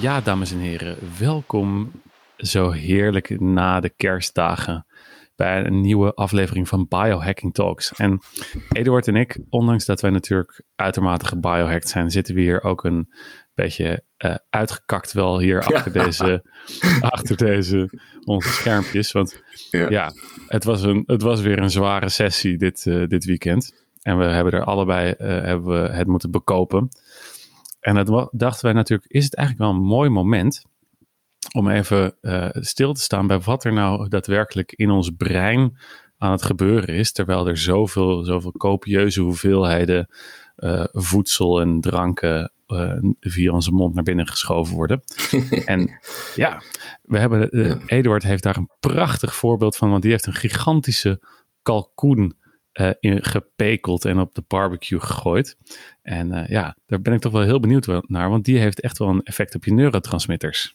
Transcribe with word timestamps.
Ja, 0.00 0.20
dames 0.20 0.52
en 0.52 0.58
heren, 0.58 0.96
welkom 1.18 1.92
zo 2.36 2.70
heerlijk 2.70 3.40
na 3.40 3.80
de 3.80 3.88
kerstdagen 3.88 4.86
bij 5.36 5.64
een 5.64 5.80
nieuwe 5.80 6.14
aflevering 6.14 6.68
van 6.68 6.86
Biohacking 6.88 7.54
Talks. 7.54 7.92
En 7.94 8.20
Eduard 8.72 9.08
en 9.08 9.16
ik, 9.16 9.38
ondanks 9.48 9.84
dat 9.84 10.00
wij 10.00 10.10
natuurlijk 10.10 10.62
uitermate 10.76 11.26
gebiohacked 11.26 11.88
zijn, 11.88 12.10
zitten 12.10 12.34
we 12.34 12.40
hier 12.40 12.62
ook 12.62 12.84
een 12.84 13.12
beetje 13.54 14.04
uh, 14.24 14.34
uitgekakt 14.50 15.12
wel 15.12 15.38
hier 15.38 15.62
achter, 15.62 15.92
deze, 15.92 16.44
achter 17.00 17.36
deze 17.36 17.90
onze 18.24 18.48
schermpjes. 18.48 19.12
Want 19.12 19.42
ja, 19.70 19.90
ja 19.90 20.12
het, 20.46 20.64
was 20.64 20.82
een, 20.82 21.02
het 21.06 21.22
was 21.22 21.40
weer 21.40 21.58
een 21.58 21.70
zware 21.70 22.08
sessie 22.08 22.56
dit, 22.56 22.86
uh, 22.86 23.06
dit 23.06 23.24
weekend. 23.24 23.88
En 24.02 24.18
we 24.18 24.24
hebben 24.24 24.52
er 24.52 24.64
allebei 24.64 25.14
uh, 25.18 25.26
hebben 25.26 25.82
we 25.82 25.88
het 25.88 26.06
moeten 26.06 26.30
bekopen. 26.30 26.88
En 27.80 27.94
dat 27.94 28.28
dachten 28.32 28.64
wij 28.64 28.72
natuurlijk, 28.72 29.10
is 29.10 29.24
het 29.24 29.34
eigenlijk 29.34 29.70
wel 29.70 29.80
een 29.80 29.86
mooi 29.88 30.10
moment 30.10 30.64
om 31.52 31.68
even 31.68 32.14
uh, 32.22 32.48
stil 32.52 32.92
te 32.92 33.00
staan 33.00 33.26
bij 33.26 33.40
wat 33.40 33.64
er 33.64 33.72
nou 33.72 34.08
daadwerkelijk 34.08 34.72
in 34.72 34.90
ons 34.90 35.10
brein 35.16 35.78
aan 36.18 36.32
het 36.32 36.42
gebeuren 36.42 36.88
is, 36.88 37.12
terwijl 37.12 37.48
er 37.48 37.56
zoveel, 37.56 38.24
zoveel 38.24 38.52
copieuze 38.52 39.20
hoeveelheden 39.20 40.08
uh, 40.56 40.84
voedsel 40.92 41.60
en 41.60 41.80
dranken 41.80 42.52
uh, 42.66 42.96
via 43.20 43.52
onze 43.52 43.72
mond 43.72 43.94
naar 43.94 44.04
binnen 44.04 44.26
geschoven 44.26 44.74
worden. 44.74 45.02
en 45.64 45.98
ja, 46.34 46.62
we 47.02 47.18
hebben. 47.18 47.50
Eduard 47.86 48.22
heeft 48.22 48.42
daar 48.42 48.56
een 48.56 48.70
prachtig 48.80 49.34
voorbeeld 49.34 49.76
van, 49.76 49.90
want 49.90 50.02
die 50.02 50.10
heeft 50.10 50.26
een 50.26 50.32
gigantische 50.32 51.20
kalkoen 51.62 52.36
uh, 52.74 52.90
in, 53.00 53.24
gepekeld 53.24 54.04
en 54.04 54.18
op 54.18 54.34
de 54.34 54.44
barbecue 54.46 55.00
gegooid. 55.00 55.56
En 56.02 56.32
uh, 56.32 56.48
ja, 56.48 56.76
daar 56.86 57.00
ben 57.00 57.12
ik 57.12 57.20
toch 57.20 57.32
wel 57.32 57.42
heel 57.42 57.60
benieuwd 57.60 57.86
naar, 58.06 58.30
want 58.30 58.44
die 58.44 58.58
heeft 58.58 58.80
echt 58.80 58.98
wel 58.98 59.08
een 59.08 59.22
effect 59.22 59.54
op 59.54 59.64
je 59.64 59.72
neurotransmitters. 59.72 60.74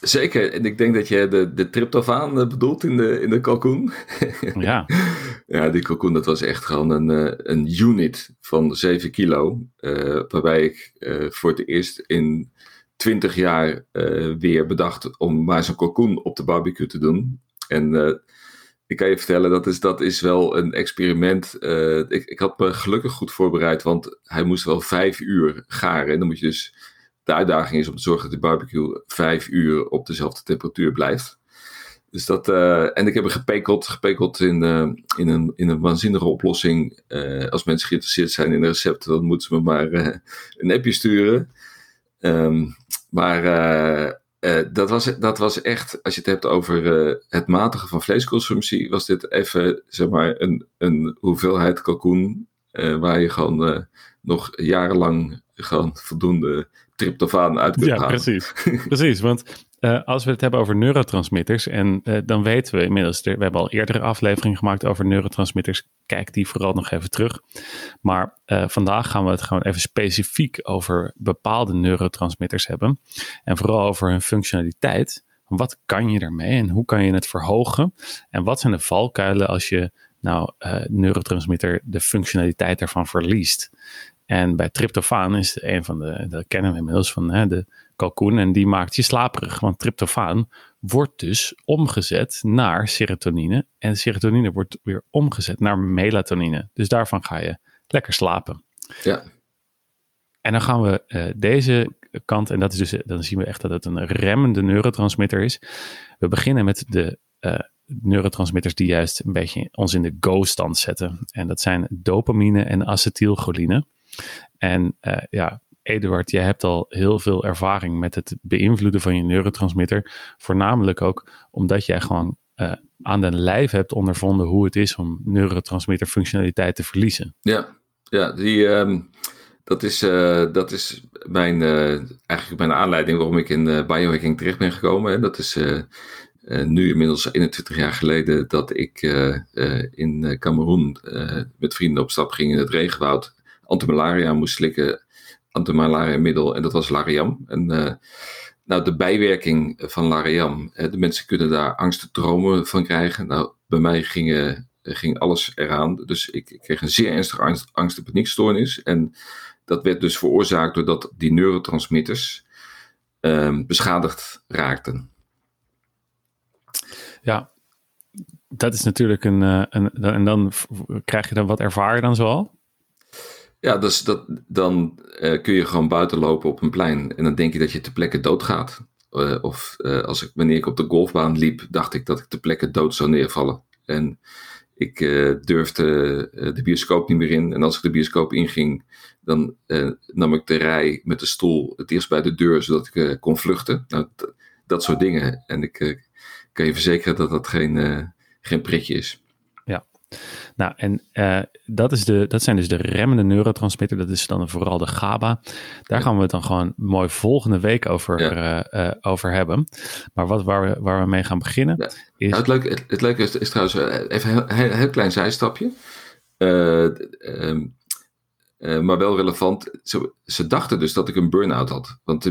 Zeker, 0.00 0.52
en 0.52 0.64
ik 0.64 0.78
denk 0.78 0.94
dat 0.94 1.08
je 1.08 1.28
de, 1.28 1.54
de 1.54 1.70
tryptofaan 1.70 2.40
eh, 2.40 2.46
bedoelt 2.46 2.84
in 2.84 2.96
de, 2.96 3.20
in 3.20 3.30
de 3.30 3.40
kalkoen. 3.40 3.90
Ja. 4.58 4.86
ja, 5.46 5.68
die 5.68 5.82
kalkoen, 5.82 6.12
dat 6.12 6.26
was 6.26 6.42
echt 6.42 6.64
gewoon 6.64 6.90
een, 6.90 7.08
een 7.50 7.80
unit 7.80 8.34
van 8.40 8.76
7 8.76 9.10
kilo. 9.10 9.66
Uh, 9.80 10.22
waarbij 10.28 10.62
ik 10.62 10.92
voor 11.28 11.50
het 11.50 11.68
eerst 11.68 11.98
in 11.98 12.52
20 12.96 13.34
jaar 13.34 13.84
weer 14.38 14.66
bedacht 14.66 15.18
om 15.18 15.44
maar 15.44 15.64
zo'n 15.64 15.74
kalkoen 15.74 16.24
op 16.24 16.36
de 16.36 16.44
barbecue 16.44 16.86
te 16.86 16.98
doen. 16.98 17.40
En 17.68 18.20
ik 18.88 18.96
kan 18.96 19.08
je 19.08 19.16
vertellen, 19.16 19.50
dat 19.50 19.66
is, 19.66 19.80
dat 19.80 20.00
is 20.00 20.20
wel 20.20 20.56
een 20.56 20.72
experiment. 20.72 21.56
Uh, 21.60 21.98
ik, 21.98 22.24
ik 22.24 22.38
had 22.38 22.58
me 22.58 22.72
gelukkig 22.72 23.12
goed 23.12 23.32
voorbereid, 23.32 23.82
want 23.82 24.18
hij 24.22 24.42
moest 24.42 24.64
wel 24.64 24.80
vijf 24.80 25.20
uur 25.20 25.64
garen. 25.66 26.12
En 26.12 26.18
dan 26.18 26.28
moet 26.28 26.38
je 26.38 26.46
dus, 26.46 26.74
de 27.24 27.34
uitdaging 27.34 27.80
is 27.80 27.88
om 27.88 27.96
te 27.96 28.02
zorgen 28.02 28.22
dat 28.22 28.40
de 28.40 28.46
barbecue 28.46 29.02
vijf 29.06 29.48
uur 29.48 29.88
op 29.88 30.06
dezelfde 30.06 30.42
temperatuur 30.42 30.92
blijft. 30.92 31.38
Dus 32.10 32.26
dat, 32.26 32.48
uh, 32.48 32.98
en 32.98 33.06
ik 33.06 33.14
heb 33.14 33.22
hem 33.22 33.32
gepekeld, 33.32 33.88
gepekeld 33.88 34.40
in, 34.40 34.62
uh, 34.62 34.88
in, 35.16 35.28
een, 35.28 35.52
in 35.56 35.68
een 35.68 35.80
waanzinnige 35.80 36.24
oplossing. 36.24 37.00
als 37.50 37.64
mensen 37.64 37.88
geïnteresseerd 37.88 38.30
zijn 38.30 38.52
in 38.52 38.60
de 38.60 38.66
recepten, 38.66 39.12
dan 39.12 39.24
moeten 39.24 39.48
ze 39.48 39.54
me 39.54 39.60
maar 39.60 39.92
een 40.56 40.72
appje 40.72 40.92
sturen. 40.92 41.52
Um, 42.20 42.76
maar 43.10 43.42
uh, 44.40 44.60
dat, 44.72 44.90
was, 44.90 45.18
dat 45.18 45.38
was 45.38 45.62
echt, 45.62 46.02
als 46.02 46.14
je 46.14 46.20
het 46.20 46.30
hebt 46.30 46.46
over 46.46 47.06
uh, 47.08 47.14
het 47.28 47.46
matigen 47.46 47.88
van 47.88 48.02
vleesconsumptie, 48.02 48.90
was 48.90 49.06
dit 49.06 49.30
even, 49.32 49.82
zeg 49.86 50.08
maar, 50.08 50.34
een, 50.40 50.66
een 50.78 51.16
hoeveelheid 51.20 51.82
kalkoen 51.82 52.48
uh, 52.72 52.96
waar 52.96 53.20
je 53.20 53.30
gewoon 53.30 53.86
nog 54.20 54.50
jarenlang 54.56 55.40
gewoon 55.54 55.90
voldoende 55.94 56.68
tryptofaan 56.96 57.58
uit 57.58 57.74
kunt 57.74 57.86
ja, 57.86 57.96
halen. 57.96 58.08
precies. 58.08 58.52
precies, 58.88 59.20
want 59.20 59.66
uh, 59.80 60.02
als 60.04 60.24
we 60.24 60.30
het 60.30 60.40
hebben 60.40 60.60
over 60.60 60.76
neurotransmitters, 60.76 61.66
en 61.66 62.00
uh, 62.04 62.18
dan 62.24 62.42
weten 62.42 62.78
we 62.78 62.84
inmiddels, 62.84 63.20
we 63.20 63.30
hebben 63.30 63.60
al 63.60 63.70
eerdere 63.70 64.00
afleveringen 64.00 64.58
gemaakt 64.58 64.84
over 64.84 65.06
neurotransmitters, 65.06 65.88
kijk 66.06 66.32
die 66.32 66.48
vooral 66.48 66.72
nog 66.72 66.90
even 66.90 67.10
terug. 67.10 67.40
Maar 68.00 68.38
uh, 68.46 68.68
vandaag 68.68 69.10
gaan 69.10 69.24
we 69.24 69.30
het 69.30 69.42
gewoon 69.42 69.62
even 69.62 69.80
specifiek 69.80 70.58
over 70.62 71.12
bepaalde 71.16 71.74
neurotransmitters 71.74 72.66
hebben. 72.66 73.00
En 73.44 73.56
vooral 73.56 73.80
over 73.80 74.10
hun 74.10 74.22
functionaliteit. 74.22 75.26
Wat 75.46 75.78
kan 75.86 76.10
je 76.10 76.20
ermee 76.20 76.58
en 76.58 76.68
hoe 76.68 76.84
kan 76.84 77.04
je 77.04 77.12
het 77.12 77.26
verhogen? 77.26 77.94
En 78.30 78.44
wat 78.44 78.60
zijn 78.60 78.72
de 78.72 78.78
valkuilen 78.78 79.48
als 79.48 79.68
je 79.68 79.90
nou 80.20 80.52
neurotransmitter 80.86 81.80
de 81.84 82.00
functionaliteit 82.00 82.80
ervan 82.80 83.06
verliest? 83.06 83.70
En 84.26 84.56
bij 84.56 84.68
tryptofaan 84.68 85.36
is 85.36 85.62
een 85.62 85.84
van 85.84 85.98
de, 85.98 86.26
dat 86.28 86.44
kennen 86.48 86.72
we 86.72 86.78
inmiddels 86.78 87.12
van 87.12 87.30
hè, 87.30 87.46
de 87.46 87.66
kalkoen 87.98 88.38
en 88.38 88.52
die 88.52 88.66
maakt 88.66 88.96
je 88.96 89.02
slaperig. 89.02 89.60
Want 89.60 89.78
tryptofaan 89.78 90.48
wordt 90.78 91.20
dus 91.20 91.54
omgezet 91.64 92.40
naar 92.42 92.88
serotonine 92.88 93.66
en 93.78 93.96
serotonine 93.96 94.52
wordt 94.52 94.78
weer 94.82 95.04
omgezet 95.10 95.60
naar 95.60 95.78
melatonine. 95.78 96.68
Dus 96.72 96.88
daarvan 96.88 97.24
ga 97.24 97.38
je 97.38 97.58
lekker 97.86 98.12
slapen. 98.12 98.64
Ja. 99.02 99.22
En 100.40 100.52
dan 100.52 100.62
gaan 100.62 100.82
we 100.82 101.02
uh, 101.08 101.26
deze 101.36 101.96
kant, 102.24 102.50
en 102.50 102.60
dat 102.60 102.72
is 102.72 102.78
dus, 102.78 103.02
dan 103.04 103.22
zien 103.22 103.38
we 103.38 103.44
echt 103.44 103.60
dat 103.60 103.70
het 103.70 103.84
een 103.84 104.06
remmende 104.06 104.62
neurotransmitter 104.62 105.42
is. 105.42 105.60
We 106.18 106.28
beginnen 106.28 106.64
met 106.64 106.84
de 106.88 107.18
uh, 107.40 107.58
neurotransmitters 107.84 108.74
die 108.74 108.86
juist 108.86 109.24
een 109.24 109.32
beetje 109.32 109.68
ons 109.72 109.94
in 109.94 110.02
de 110.02 110.16
go-stand 110.20 110.78
zetten. 110.78 111.18
En 111.30 111.46
dat 111.46 111.60
zijn 111.60 111.86
dopamine 111.90 112.62
en 112.62 112.86
acetylcholine. 112.86 113.86
En 114.58 114.96
uh, 115.00 115.16
ja, 115.30 115.60
Eduard, 115.88 116.30
jij 116.30 116.44
hebt 116.44 116.64
al 116.64 116.86
heel 116.88 117.18
veel 117.18 117.44
ervaring 117.44 117.98
met 117.98 118.14
het 118.14 118.36
beïnvloeden 118.42 119.00
van 119.00 119.16
je 119.16 119.22
neurotransmitter. 119.22 120.10
Voornamelijk 120.36 121.02
ook 121.02 121.30
omdat 121.50 121.86
jij 121.86 122.00
gewoon 122.00 122.36
uh, 122.56 122.72
aan 123.02 123.20
de 123.20 123.32
lijf 123.32 123.70
hebt 123.70 123.92
ondervonden 123.92 124.46
hoe 124.46 124.64
het 124.64 124.76
is 124.76 124.96
om 124.96 125.20
neurotransmitterfunctionaliteit 125.24 126.76
te 126.76 126.84
verliezen. 126.84 127.34
Ja, 127.40 127.76
ja 128.02 128.32
die, 128.32 128.66
um, 128.66 129.10
dat, 129.64 129.82
is, 129.82 130.02
uh, 130.02 130.52
dat 130.52 130.72
is 130.72 131.06
mijn, 131.26 131.60
uh, 131.60 132.00
eigenlijk 132.26 132.58
mijn 132.58 132.72
aanleiding 132.72 133.18
waarom 133.18 133.38
ik 133.38 133.48
in 133.48 133.64
biohacking 133.64 134.38
terecht 134.38 134.58
ben 134.58 134.72
gekomen. 134.72 135.20
Dat 135.20 135.38
is 135.38 135.58
nu 136.64 136.88
inmiddels 136.88 137.32
21 137.32 137.76
jaar 137.76 137.92
geleden 137.92 138.48
dat 138.48 138.76
ik 138.76 139.02
in 139.90 140.36
Cameroen 140.38 140.96
met 141.58 141.74
vrienden 141.74 142.02
op 142.02 142.10
stap 142.10 142.30
ging 142.30 142.52
in 142.52 142.58
het 142.58 142.70
regenwoud 142.70 143.36
antimalaria 143.68 144.32
moest 144.32 144.54
slikken, 144.54 145.02
antimalaria 145.58 146.18
middel, 146.18 146.56
en 146.56 146.62
dat 146.62 146.72
was 146.72 146.88
Lariam. 146.88 147.44
En 147.46 147.72
uh, 147.72 147.92
nou, 148.64 148.84
de 148.84 148.96
bijwerking 148.96 149.82
van 149.86 150.04
Lariam, 150.04 150.70
de 150.74 150.98
mensen 150.98 151.26
kunnen 151.26 151.50
daar 151.50 151.74
angstdromen 151.74 152.66
van 152.66 152.84
krijgen. 152.84 153.26
Nou, 153.26 153.52
bij 153.66 153.78
mij 153.78 154.02
ging, 154.02 154.58
ging 154.82 155.18
alles 155.18 155.52
eraan. 155.54 155.96
Dus 155.96 156.28
ik, 156.28 156.58
kreeg 156.62 156.82
een 156.82 156.88
zeer 156.88 157.12
ernstige 157.12 157.42
angst, 157.72 157.98
en 157.98 158.04
paniekstoornis. 158.04 158.82
En 158.82 159.14
dat 159.64 159.82
werd 159.82 160.00
dus 160.00 160.18
veroorzaakt 160.18 160.74
doordat 160.74 161.12
die 161.16 161.32
neurotransmitters 161.32 162.46
uh, 163.20 163.58
beschadigd 163.66 164.44
raakten. 164.48 165.10
Ja, 167.22 167.50
dat 168.48 168.74
is 168.74 168.82
natuurlijk 168.82 169.24
een, 169.24 169.40
een. 169.40 169.90
En 169.92 170.24
dan 170.24 170.52
krijg 171.04 171.28
je 171.28 171.34
dan 171.34 171.46
wat 171.46 171.60
ervaar 171.60 171.94
je 171.94 172.00
dan 172.00 172.16
zoal? 172.16 172.57
Ja, 173.60 173.76
dus 173.76 174.02
dat, 174.02 174.24
dan 174.46 174.98
uh, 175.20 175.42
kun 175.42 175.54
je 175.54 175.64
gewoon 175.64 175.88
buiten 175.88 176.18
lopen 176.18 176.50
op 176.50 176.62
een 176.62 176.70
plein 176.70 177.16
en 177.16 177.24
dan 177.24 177.34
denk 177.34 177.52
je 177.52 177.58
dat 177.58 177.72
je 177.72 177.80
ter 177.80 177.92
plekke 177.92 178.20
doodgaat. 178.20 178.86
Uh, 179.10 179.38
of 179.40 179.76
uh, 179.78 180.00
als 180.00 180.22
ik, 180.22 180.30
wanneer 180.34 180.56
ik 180.56 180.66
op 180.66 180.76
de 180.76 180.84
golfbaan 180.88 181.38
liep, 181.38 181.66
dacht 181.70 181.94
ik 181.94 182.06
dat 182.06 182.18
ik 182.18 182.24
ter 182.24 182.40
plekke 182.40 182.70
dood 182.70 182.94
zou 182.94 183.10
neervallen. 183.10 183.62
En 183.84 184.18
ik 184.74 184.98
durfde 185.42 185.84
de 186.54 186.62
bioscoop 186.62 187.08
niet 187.08 187.18
meer 187.18 187.30
in. 187.30 187.52
En 187.52 187.62
als 187.62 187.76
ik 187.76 187.82
de 187.82 187.90
bioscoop 187.90 188.32
inging, 188.32 188.84
dan 189.20 189.56
nam 190.06 190.34
ik 190.34 190.46
de 190.46 190.56
rij 190.56 191.00
met 191.04 191.20
de 191.20 191.26
stoel 191.26 191.72
het 191.76 191.90
eerst 191.90 192.08
bij 192.08 192.22
de 192.22 192.34
deur, 192.34 192.62
zodat 192.62 192.90
ik 192.92 193.16
kon 193.20 193.38
vluchten. 193.38 193.84
Nou, 193.88 194.08
dat 194.66 194.82
soort 194.82 195.00
dingen. 195.00 195.42
En 195.46 195.62
ik 195.62 196.04
kan 196.52 196.66
je 196.66 196.72
verzekeren 196.72 197.16
dat 197.16 197.30
dat 197.30 197.48
geen, 197.48 198.12
geen 198.40 198.60
pretje 198.60 198.94
is. 198.94 199.22
Nou, 200.56 200.72
en 200.76 201.02
uh, 201.12 201.40
dat, 201.66 201.92
is 201.92 202.04
de, 202.04 202.26
dat 202.26 202.42
zijn 202.42 202.56
dus 202.56 202.68
de 202.68 202.76
remmende 202.76 203.22
neurotransmitter. 203.22 203.98
Dat 203.98 204.08
is 204.08 204.26
dan 204.26 204.48
vooral 204.48 204.78
de 204.78 204.86
GABA. 204.86 205.40
Daar 205.82 206.02
gaan 206.02 206.16
we 206.16 206.22
het 206.22 206.30
dan 206.30 206.44
gewoon 206.44 206.72
mooi 206.76 207.08
volgende 207.08 207.60
week 207.60 207.88
over, 207.88 208.20
ja. 208.20 208.66
uh, 208.74 208.86
uh, 208.86 208.92
over 209.00 209.32
hebben. 209.32 209.68
Maar 210.14 210.26
wat, 210.26 210.42
waar, 210.42 210.62
we, 210.62 210.76
waar 210.80 211.00
we 211.00 211.08
mee 211.08 211.24
gaan 211.24 211.38
beginnen 211.38 211.76
ja. 211.78 211.90
is... 212.16 212.30
Nou, 212.30 212.36
het, 212.36 212.46
leuke, 212.46 212.68
het, 212.68 212.84
het 212.86 213.00
leuke 213.00 213.22
is, 213.22 213.36
is 213.36 213.50
trouwens, 213.50 214.08
even 214.08 214.36
een 214.36 214.54
heel, 214.54 214.70
heel, 214.70 214.90
klein 214.90 215.12
zijstapje. 215.12 215.72
Um, 216.38 217.76
maar 218.58 218.98
wel 218.98 219.16
relevant. 219.16 219.70
Ze, 219.82 220.12
ze, 220.24 220.46
dachten 220.46 220.78
dus 220.78 220.92
dat 220.92 221.08
ik 221.08 221.16
een 221.16 221.30
burn-out 221.30 221.68
had. 221.68 221.98
Want 222.04 222.30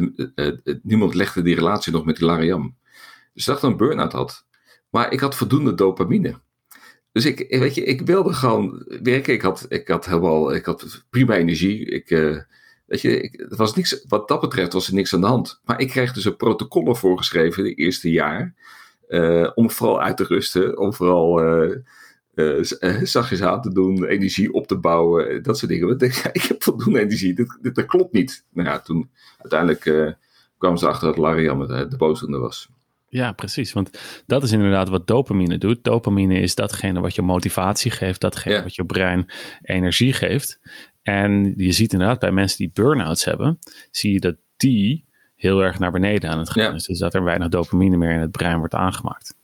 niemand 0.81 1.13
legde 1.13 1.41
die 1.41 1.55
relatie 1.55 1.93
nog 1.93 2.05
met 2.05 2.19
Lariam. 2.19 2.75
Dus 3.33 3.43
ze 3.43 3.51
dachten 3.51 3.69
dat 3.69 3.79
ik 3.79 3.81
een 3.81 3.87
burn-out 3.87 4.11
had. 4.11 4.45
Maar 4.89 5.11
ik 5.11 5.19
had 5.19 5.35
voldoende 5.35 5.75
dopamine. 5.75 6.39
Dus 7.17 7.25
ik, 7.25 7.59
weet 7.59 7.75
je, 7.75 7.83
ik 7.83 8.01
wilde 8.01 8.33
gewoon 8.33 8.83
werken. 9.01 9.33
Ik 9.33 9.41
had, 9.41 9.65
ik 9.69 9.87
had 9.87 10.05
helemaal, 10.05 10.53
ik 10.53 10.65
had 10.65 11.05
prima 11.09 11.35
energie. 11.35 11.85
Ik, 11.85 12.09
uh, 12.09 12.37
Weet 12.85 13.01
je, 13.01 13.29
het 13.31 13.55
was 13.55 13.75
niks, 13.75 14.03
wat 14.07 14.27
dat 14.27 14.41
betreft 14.41 14.73
was 14.73 14.87
er 14.87 14.93
niks 14.93 15.13
aan 15.13 15.21
de 15.21 15.27
hand. 15.27 15.61
Maar 15.65 15.79
ik 15.79 15.87
kreeg 15.87 16.13
dus 16.13 16.25
een 16.25 16.35
protocollen 16.35 16.95
voorgeschreven 16.95 17.63
de 17.63 17.73
eerste 17.73 18.11
jaar. 18.11 18.53
Uh, 19.09 19.51
om 19.55 19.71
vooral 19.71 20.01
uit 20.01 20.17
te 20.17 20.23
rusten, 20.23 20.77
om 20.77 20.93
vooral 20.93 21.43
uh, 22.35 22.63
zachtjes 23.03 23.41
aan 23.41 23.61
te 23.61 23.73
doen, 23.73 24.05
energie 24.05 24.53
op 24.53 24.67
te 24.67 24.77
bouwen, 24.77 25.43
dat 25.43 25.57
soort 25.57 25.71
dingen. 25.71 25.99
Ik, 25.99 26.15
ik 26.31 26.41
heb 26.41 26.63
voldoende 26.63 26.99
energie, 26.99 27.33
dit, 27.33 27.57
dit, 27.61 27.75
dat 27.75 27.85
klopt 27.85 28.13
niet. 28.13 28.45
Nou 28.53 28.67
ja, 28.67 28.79
toen 28.79 29.09
uiteindelijk 29.37 30.15
kwamen 30.57 30.77
ze 30.77 30.85
erachter 30.85 31.07
dat 31.07 31.17
Larian 31.17 31.67
de, 31.67 31.87
de 31.87 31.97
boosdoener 31.97 32.39
was. 32.39 32.69
Ja, 33.17 33.31
precies. 33.31 33.73
Want 33.73 33.99
dat 34.25 34.43
is 34.43 34.51
inderdaad 34.51 34.89
wat 34.89 35.07
dopamine 35.07 35.57
doet. 35.57 35.83
Dopamine 35.83 36.39
is 36.39 36.55
datgene 36.55 36.99
wat 36.99 37.15
je 37.15 37.21
motivatie 37.21 37.91
geeft, 37.91 38.21
datgene 38.21 38.63
wat 38.63 38.75
je 38.75 38.85
brein 38.85 39.25
energie 39.61 40.13
geeft. 40.13 40.59
En 41.01 41.53
je 41.55 41.71
ziet 41.71 41.93
inderdaad 41.93 42.19
bij 42.19 42.31
mensen 42.31 42.57
die 42.57 42.71
burn-outs 42.73 43.25
hebben, 43.25 43.59
zie 43.91 44.13
je 44.13 44.19
dat 44.19 44.35
die 44.57 45.05
heel 45.35 45.63
erg 45.63 45.79
naar 45.79 45.91
beneden 45.91 46.29
aan 46.29 46.39
het 46.39 46.49
gaan 46.49 46.75
is. 46.75 46.85
Dus 46.85 46.99
dat 46.99 47.13
er 47.13 47.23
weinig 47.23 47.47
dopamine 47.47 47.97
meer 47.97 48.11
in 48.11 48.19
het 48.19 48.31
brein 48.31 48.57
wordt 48.57 48.73
aangemaakt. 48.73 49.35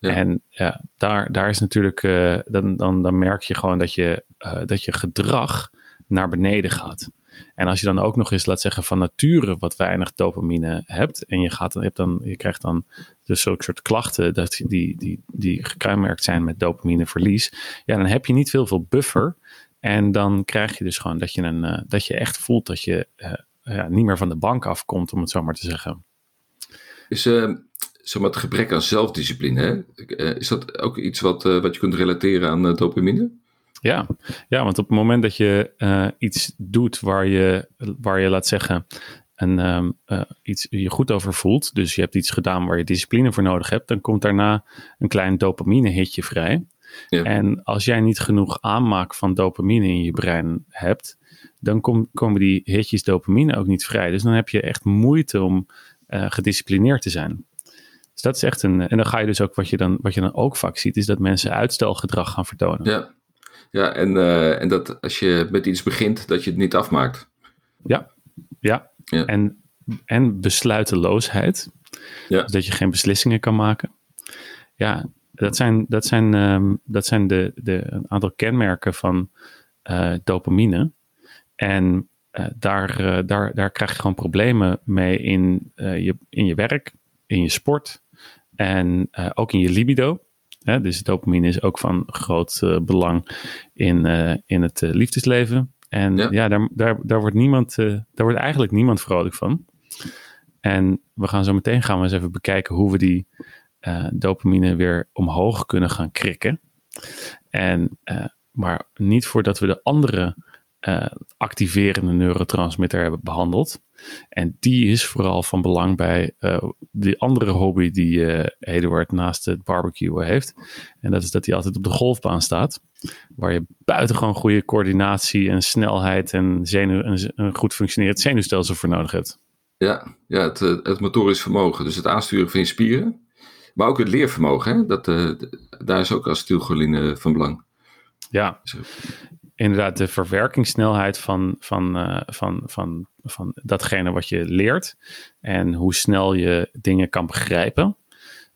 Ja. 0.00 0.10
En 0.10 0.42
ja, 0.48 0.80
daar, 0.96 1.32
daar 1.32 1.48
is 1.48 1.58
natuurlijk, 1.58 2.02
uh, 2.02 2.38
dan, 2.44 2.76
dan, 2.76 3.02
dan 3.02 3.18
merk 3.18 3.42
je 3.42 3.54
gewoon 3.54 3.78
dat 3.78 3.94
je, 3.94 4.24
uh, 4.38 4.60
dat 4.64 4.82
je 4.82 4.92
gedrag 4.92 5.70
naar 6.06 6.28
beneden 6.28 6.70
gaat. 6.70 7.10
En 7.54 7.66
als 7.66 7.80
je 7.80 7.86
dan 7.86 7.98
ook 7.98 8.16
nog 8.16 8.32
eens, 8.32 8.46
laat 8.46 8.60
zeggen, 8.60 8.84
van 8.84 8.98
nature 8.98 9.56
wat 9.58 9.76
weinig 9.76 10.14
dopamine 10.14 10.82
hebt. 10.86 11.24
En 11.24 11.40
je, 11.40 11.50
gaat, 11.50 11.72
je, 11.74 11.80
hebt 11.80 11.96
dan, 11.96 12.20
je 12.24 12.36
krijgt 12.36 12.62
dan 12.62 12.84
dus 13.24 13.40
zo'n 13.40 13.56
soort 13.58 13.82
klachten 13.82 14.34
dat 14.34 14.62
die, 14.66 14.96
die, 14.96 15.22
die 15.26 15.64
zijn 16.14 16.44
met 16.44 16.58
dopamineverlies. 16.58 17.52
Ja, 17.84 17.96
dan 17.96 18.06
heb 18.06 18.26
je 18.26 18.32
niet 18.32 18.50
veel, 18.50 18.66
veel 18.66 18.86
buffer. 18.88 19.36
En 19.80 20.12
dan 20.12 20.44
krijg 20.44 20.78
je 20.78 20.84
dus 20.84 20.98
gewoon 20.98 21.18
dat 21.18 21.32
je, 21.32 21.42
een, 21.42 21.64
uh, 21.64 21.78
dat 21.86 22.06
je 22.06 22.14
echt 22.14 22.38
voelt 22.38 22.66
dat 22.66 22.82
je 22.82 23.08
uh, 23.16 23.32
ja, 23.62 23.88
niet 23.88 24.04
meer 24.04 24.18
van 24.18 24.28
de 24.28 24.36
bank 24.36 24.66
afkomt, 24.66 25.12
om 25.12 25.20
het 25.20 25.30
zo 25.30 25.42
maar 25.42 25.54
te 25.54 25.66
zeggen. 25.66 26.04
Is 27.08 27.26
uh, 27.26 27.56
zeg 28.02 28.22
maar 28.22 28.30
het 28.30 28.38
gebrek 28.38 28.72
aan 28.72 28.82
zelfdiscipline, 28.82 29.60
hè? 29.60 30.36
is 30.38 30.48
dat 30.48 30.78
ook 30.78 30.98
iets 30.98 31.20
wat, 31.20 31.42
wat 31.42 31.74
je 31.74 31.80
kunt 31.80 31.94
relateren 31.94 32.50
aan 32.50 32.74
dopamine? 32.74 33.30
Ja. 33.84 34.06
ja, 34.48 34.64
want 34.64 34.78
op 34.78 34.88
het 34.88 34.96
moment 34.96 35.22
dat 35.22 35.36
je 35.36 35.72
uh, 35.78 36.08
iets 36.18 36.54
doet 36.56 37.00
waar 37.00 37.26
je, 37.26 37.68
waar 38.00 38.20
je 38.20 38.28
laat 38.28 38.46
zeggen, 38.46 38.86
een, 39.34 39.58
um, 39.58 39.98
uh, 40.06 40.20
iets 40.42 40.66
je 40.70 40.90
goed 40.90 41.10
over 41.10 41.34
voelt, 41.34 41.74
dus 41.74 41.94
je 41.94 42.00
hebt 42.00 42.14
iets 42.14 42.30
gedaan 42.30 42.66
waar 42.66 42.78
je 42.78 42.84
discipline 42.84 43.32
voor 43.32 43.42
nodig 43.42 43.70
hebt, 43.70 43.88
dan 43.88 44.00
komt 44.00 44.22
daarna 44.22 44.64
een 44.98 45.08
klein 45.08 45.38
dopamine-hitje 45.38 46.22
vrij. 46.22 46.64
Ja. 47.08 47.22
En 47.22 47.62
als 47.62 47.84
jij 47.84 48.00
niet 48.00 48.18
genoeg 48.18 48.58
aanmaak 48.60 49.14
van 49.14 49.34
dopamine 49.34 49.86
in 49.86 50.02
je 50.02 50.10
brein 50.10 50.64
hebt, 50.68 51.18
dan 51.60 51.80
kom, 51.80 52.08
komen 52.14 52.40
die 52.40 52.62
hitjes 52.64 53.02
dopamine 53.02 53.56
ook 53.56 53.66
niet 53.66 53.84
vrij. 53.84 54.10
Dus 54.10 54.22
dan 54.22 54.32
heb 54.32 54.48
je 54.48 54.60
echt 54.60 54.84
moeite 54.84 55.42
om 55.42 55.66
uh, 56.08 56.26
gedisciplineerd 56.28 57.02
te 57.02 57.10
zijn. 57.10 57.44
Dus 58.12 58.22
dat 58.22 58.36
is 58.36 58.42
echt 58.42 58.62
een. 58.62 58.88
En 58.88 58.96
dan 58.96 59.06
ga 59.06 59.18
je 59.18 59.26
dus 59.26 59.40
ook, 59.40 59.54
wat 59.54 59.68
je 59.68 59.76
dan, 59.76 59.98
wat 60.00 60.14
je 60.14 60.20
dan 60.20 60.34
ook 60.34 60.56
vaak 60.56 60.76
ziet, 60.76 60.96
is 60.96 61.06
dat 61.06 61.18
mensen 61.18 61.52
uitstelgedrag 61.52 62.30
gaan 62.30 62.46
vertonen. 62.46 62.90
Ja, 62.90 63.14
ja, 63.74 63.94
en, 63.94 64.14
uh, 64.14 64.60
en 64.60 64.68
dat 64.68 65.00
als 65.00 65.18
je 65.18 65.48
met 65.50 65.66
iets 65.66 65.82
begint, 65.82 66.28
dat 66.28 66.44
je 66.44 66.50
het 66.50 66.58
niet 66.58 66.74
afmaakt. 66.74 67.28
Ja, 67.86 68.10
ja. 68.60 68.90
ja. 69.04 69.24
En, 69.24 69.62
en 70.04 70.40
besluiteloosheid. 70.40 71.70
Ja. 72.28 72.42
Dus 72.42 72.52
dat 72.52 72.66
je 72.66 72.72
geen 72.72 72.90
beslissingen 72.90 73.40
kan 73.40 73.54
maken. 73.54 73.90
Ja, 74.74 75.06
dat 75.30 75.56
zijn, 75.56 75.84
dat 75.88 76.04
zijn, 76.04 76.34
um, 76.34 76.80
dat 76.84 77.06
zijn 77.06 77.26
de, 77.26 77.52
de, 77.54 77.84
een 77.86 78.04
aantal 78.08 78.32
kenmerken 78.32 78.94
van 78.94 79.30
uh, 79.90 80.14
dopamine. 80.24 80.90
En 81.56 82.08
uh, 82.32 82.46
daar, 82.56 83.00
uh, 83.00 83.18
daar, 83.26 83.54
daar 83.54 83.70
krijg 83.70 83.90
je 83.90 83.96
gewoon 83.96 84.14
problemen 84.14 84.80
mee 84.84 85.18
in, 85.18 85.72
je, 85.76 86.16
in 86.28 86.46
je 86.46 86.54
werk, 86.54 86.92
in 87.26 87.42
je 87.42 87.48
sport 87.48 88.02
en 88.56 89.08
ook 89.34 89.52
in 89.52 89.60
je 89.60 89.70
libido. 89.70 90.18
Hè? 90.64 90.80
Dus 90.80 91.02
dopamine 91.02 91.48
is 91.48 91.62
ook 91.62 91.78
van 91.78 92.02
groot 92.06 92.60
uh, 92.64 92.78
belang 92.80 93.28
in, 93.72 94.06
uh, 94.06 94.34
in 94.46 94.62
het 94.62 94.82
uh, 94.82 94.90
liefdesleven. 94.90 95.74
En 95.88 96.16
ja, 96.16 96.28
ja 96.30 96.48
daar, 96.48 96.68
daar, 96.72 96.98
daar, 97.02 97.20
wordt 97.20 97.36
niemand, 97.36 97.76
daar 97.76 98.04
wordt 98.14 98.38
eigenlijk 98.38 98.72
niemand 98.72 99.00
vrolijk 99.00 99.34
van. 99.34 99.64
En 100.60 101.00
we 101.12 101.28
gaan 101.28 101.44
zo 101.44 101.54
meteen 101.54 101.82
gaan 101.82 101.98
we 101.98 102.04
eens 102.04 102.12
even 102.12 102.32
bekijken 102.32 102.74
hoe 102.74 102.92
we 102.92 102.98
die 102.98 103.26
dopamine 104.12 104.76
weer 104.76 105.08
omhoog 105.12 105.66
kunnen 105.66 105.90
gaan 105.90 106.10
krikken. 106.10 106.60
En, 107.50 107.98
maar 108.50 108.88
niet 108.94 109.26
voordat 109.26 109.58
we 109.58 109.66
de 109.66 109.82
andere 109.82 110.36
activerende 111.36 112.12
neurotransmitter 112.12 113.00
hebben 113.00 113.20
behandeld. 113.22 113.82
En 114.28 114.56
die 114.60 114.86
is 114.86 115.04
vooral 115.04 115.42
van 115.42 115.62
belang 115.62 115.96
bij 115.96 116.34
uh, 116.40 116.62
die 116.90 117.20
andere 117.20 117.50
hobby 117.50 117.90
die 117.90 118.18
uh, 118.18 118.44
Eduard 118.58 119.12
naast 119.12 119.44
het 119.44 119.64
barbecue 119.64 120.24
heeft. 120.24 120.54
En 121.00 121.10
dat 121.10 121.22
is 121.22 121.30
dat 121.30 121.46
hij 121.46 121.54
altijd 121.54 121.76
op 121.76 121.82
de 121.82 121.90
golfbaan 121.90 122.42
staat. 122.42 122.80
Waar 123.36 123.52
je 123.52 123.66
buitengewoon 123.78 124.34
goede 124.34 124.64
coördinatie 124.64 125.50
en 125.50 125.62
snelheid 125.62 126.32
en, 126.32 126.60
zenuw, 126.62 127.00
en 127.00 127.32
een 127.34 127.56
goed 127.56 127.74
functionerend 127.74 128.20
zenuwstelsel 128.20 128.74
voor 128.74 128.88
nodig 128.88 129.10
hebt. 129.10 129.38
Ja, 129.76 130.16
ja 130.26 130.40
het, 130.40 130.62
eh, 130.62 130.76
het 130.82 131.00
motorisch 131.00 131.42
vermogen. 131.42 131.84
Dus 131.84 131.96
het 131.96 132.06
aansturen 132.06 132.50
van 132.50 132.60
je 132.60 132.66
spieren. 132.66 133.28
Maar 133.74 133.88
ook 133.88 133.98
het 133.98 134.08
leervermogen. 134.08 134.76
Hè? 134.76 134.86
Dat, 134.86 135.08
uh, 135.08 135.30
daar 135.84 136.00
is 136.00 136.12
ook 136.12 136.28
acetylcholine 136.28 137.16
van 137.16 137.32
belang. 137.32 137.64
Ja, 138.30 138.60
inderdaad 139.54 139.96
de 139.96 140.08
verwerkingssnelheid 140.08 141.18
van, 141.18 141.56
van, 141.58 141.96
uh, 141.96 142.20
van, 142.26 142.62
van, 142.64 143.08
van 143.22 143.52
datgene 143.62 144.12
wat 144.12 144.28
je 144.28 144.44
leert. 144.44 144.96
En 145.40 145.74
hoe 145.74 145.94
snel 145.94 146.34
je 146.34 146.68
dingen 146.72 147.08
kan 147.08 147.26
begrijpen. 147.26 147.96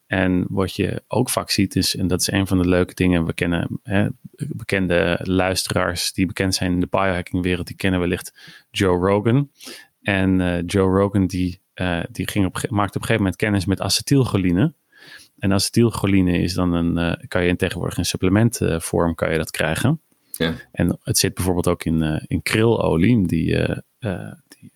En 0.07 0.47
wat 0.49 0.77
je 0.77 1.03
ook 1.09 1.31
vaak 1.31 1.51
ziet 1.51 1.77
is, 1.77 1.97
en 1.97 2.07
dat 2.07 2.21
is 2.21 2.31
een 2.31 2.47
van 2.47 2.59
de 2.59 2.69
leuke 2.69 2.95
dingen, 2.95 3.25
we 3.25 3.33
kennen 3.33 3.81
hè, 3.83 4.07
bekende 4.37 5.21
luisteraars 5.23 6.13
die 6.13 6.27
bekend 6.27 6.55
zijn 6.55 6.73
in 6.73 6.81
de 6.81 6.87
biohacking 6.91 7.43
wereld, 7.43 7.67
die 7.67 7.77
kennen 7.77 8.01
wellicht 8.01 8.39
Joe 8.71 9.09
Rogan. 9.09 9.51
En 10.03 10.41
uh, 10.41 10.63
Joe 10.67 10.99
Rogan 10.99 11.27
die, 11.27 11.61
uh, 11.75 12.03
die 12.11 12.29
ging 12.29 12.47
op, 12.47 12.53
maakte 12.55 12.71
op 12.71 12.79
een 12.79 12.91
gegeven 12.91 13.17
moment 13.17 13.37
kennis 13.37 13.65
met 13.65 13.81
acetylcholine. 13.81 14.75
En 15.39 15.53
acetylcholine 15.53 16.39
is 16.39 16.55
dan 16.55 16.73
een, 16.73 17.19
kan 17.29 17.43
je 17.43 17.49
in 17.49 17.57
tegenwoordig 17.57 17.99
in 17.99 18.05
supplementvorm 18.05 19.15
kan 19.15 19.33
je 19.33 19.39
dat 19.39 19.51
krijgen. 19.51 20.01
En 20.73 20.99
het 21.03 21.19
zit 21.19 21.35
bijvoorbeeld 21.35 21.69
ook 21.69 21.85
in, 21.85 22.03
uh, 22.03 22.21
in 22.27 22.43
krilolie, 22.43 23.27
die, 23.27 23.79
uh, 24.01 24.33
die 24.49 24.73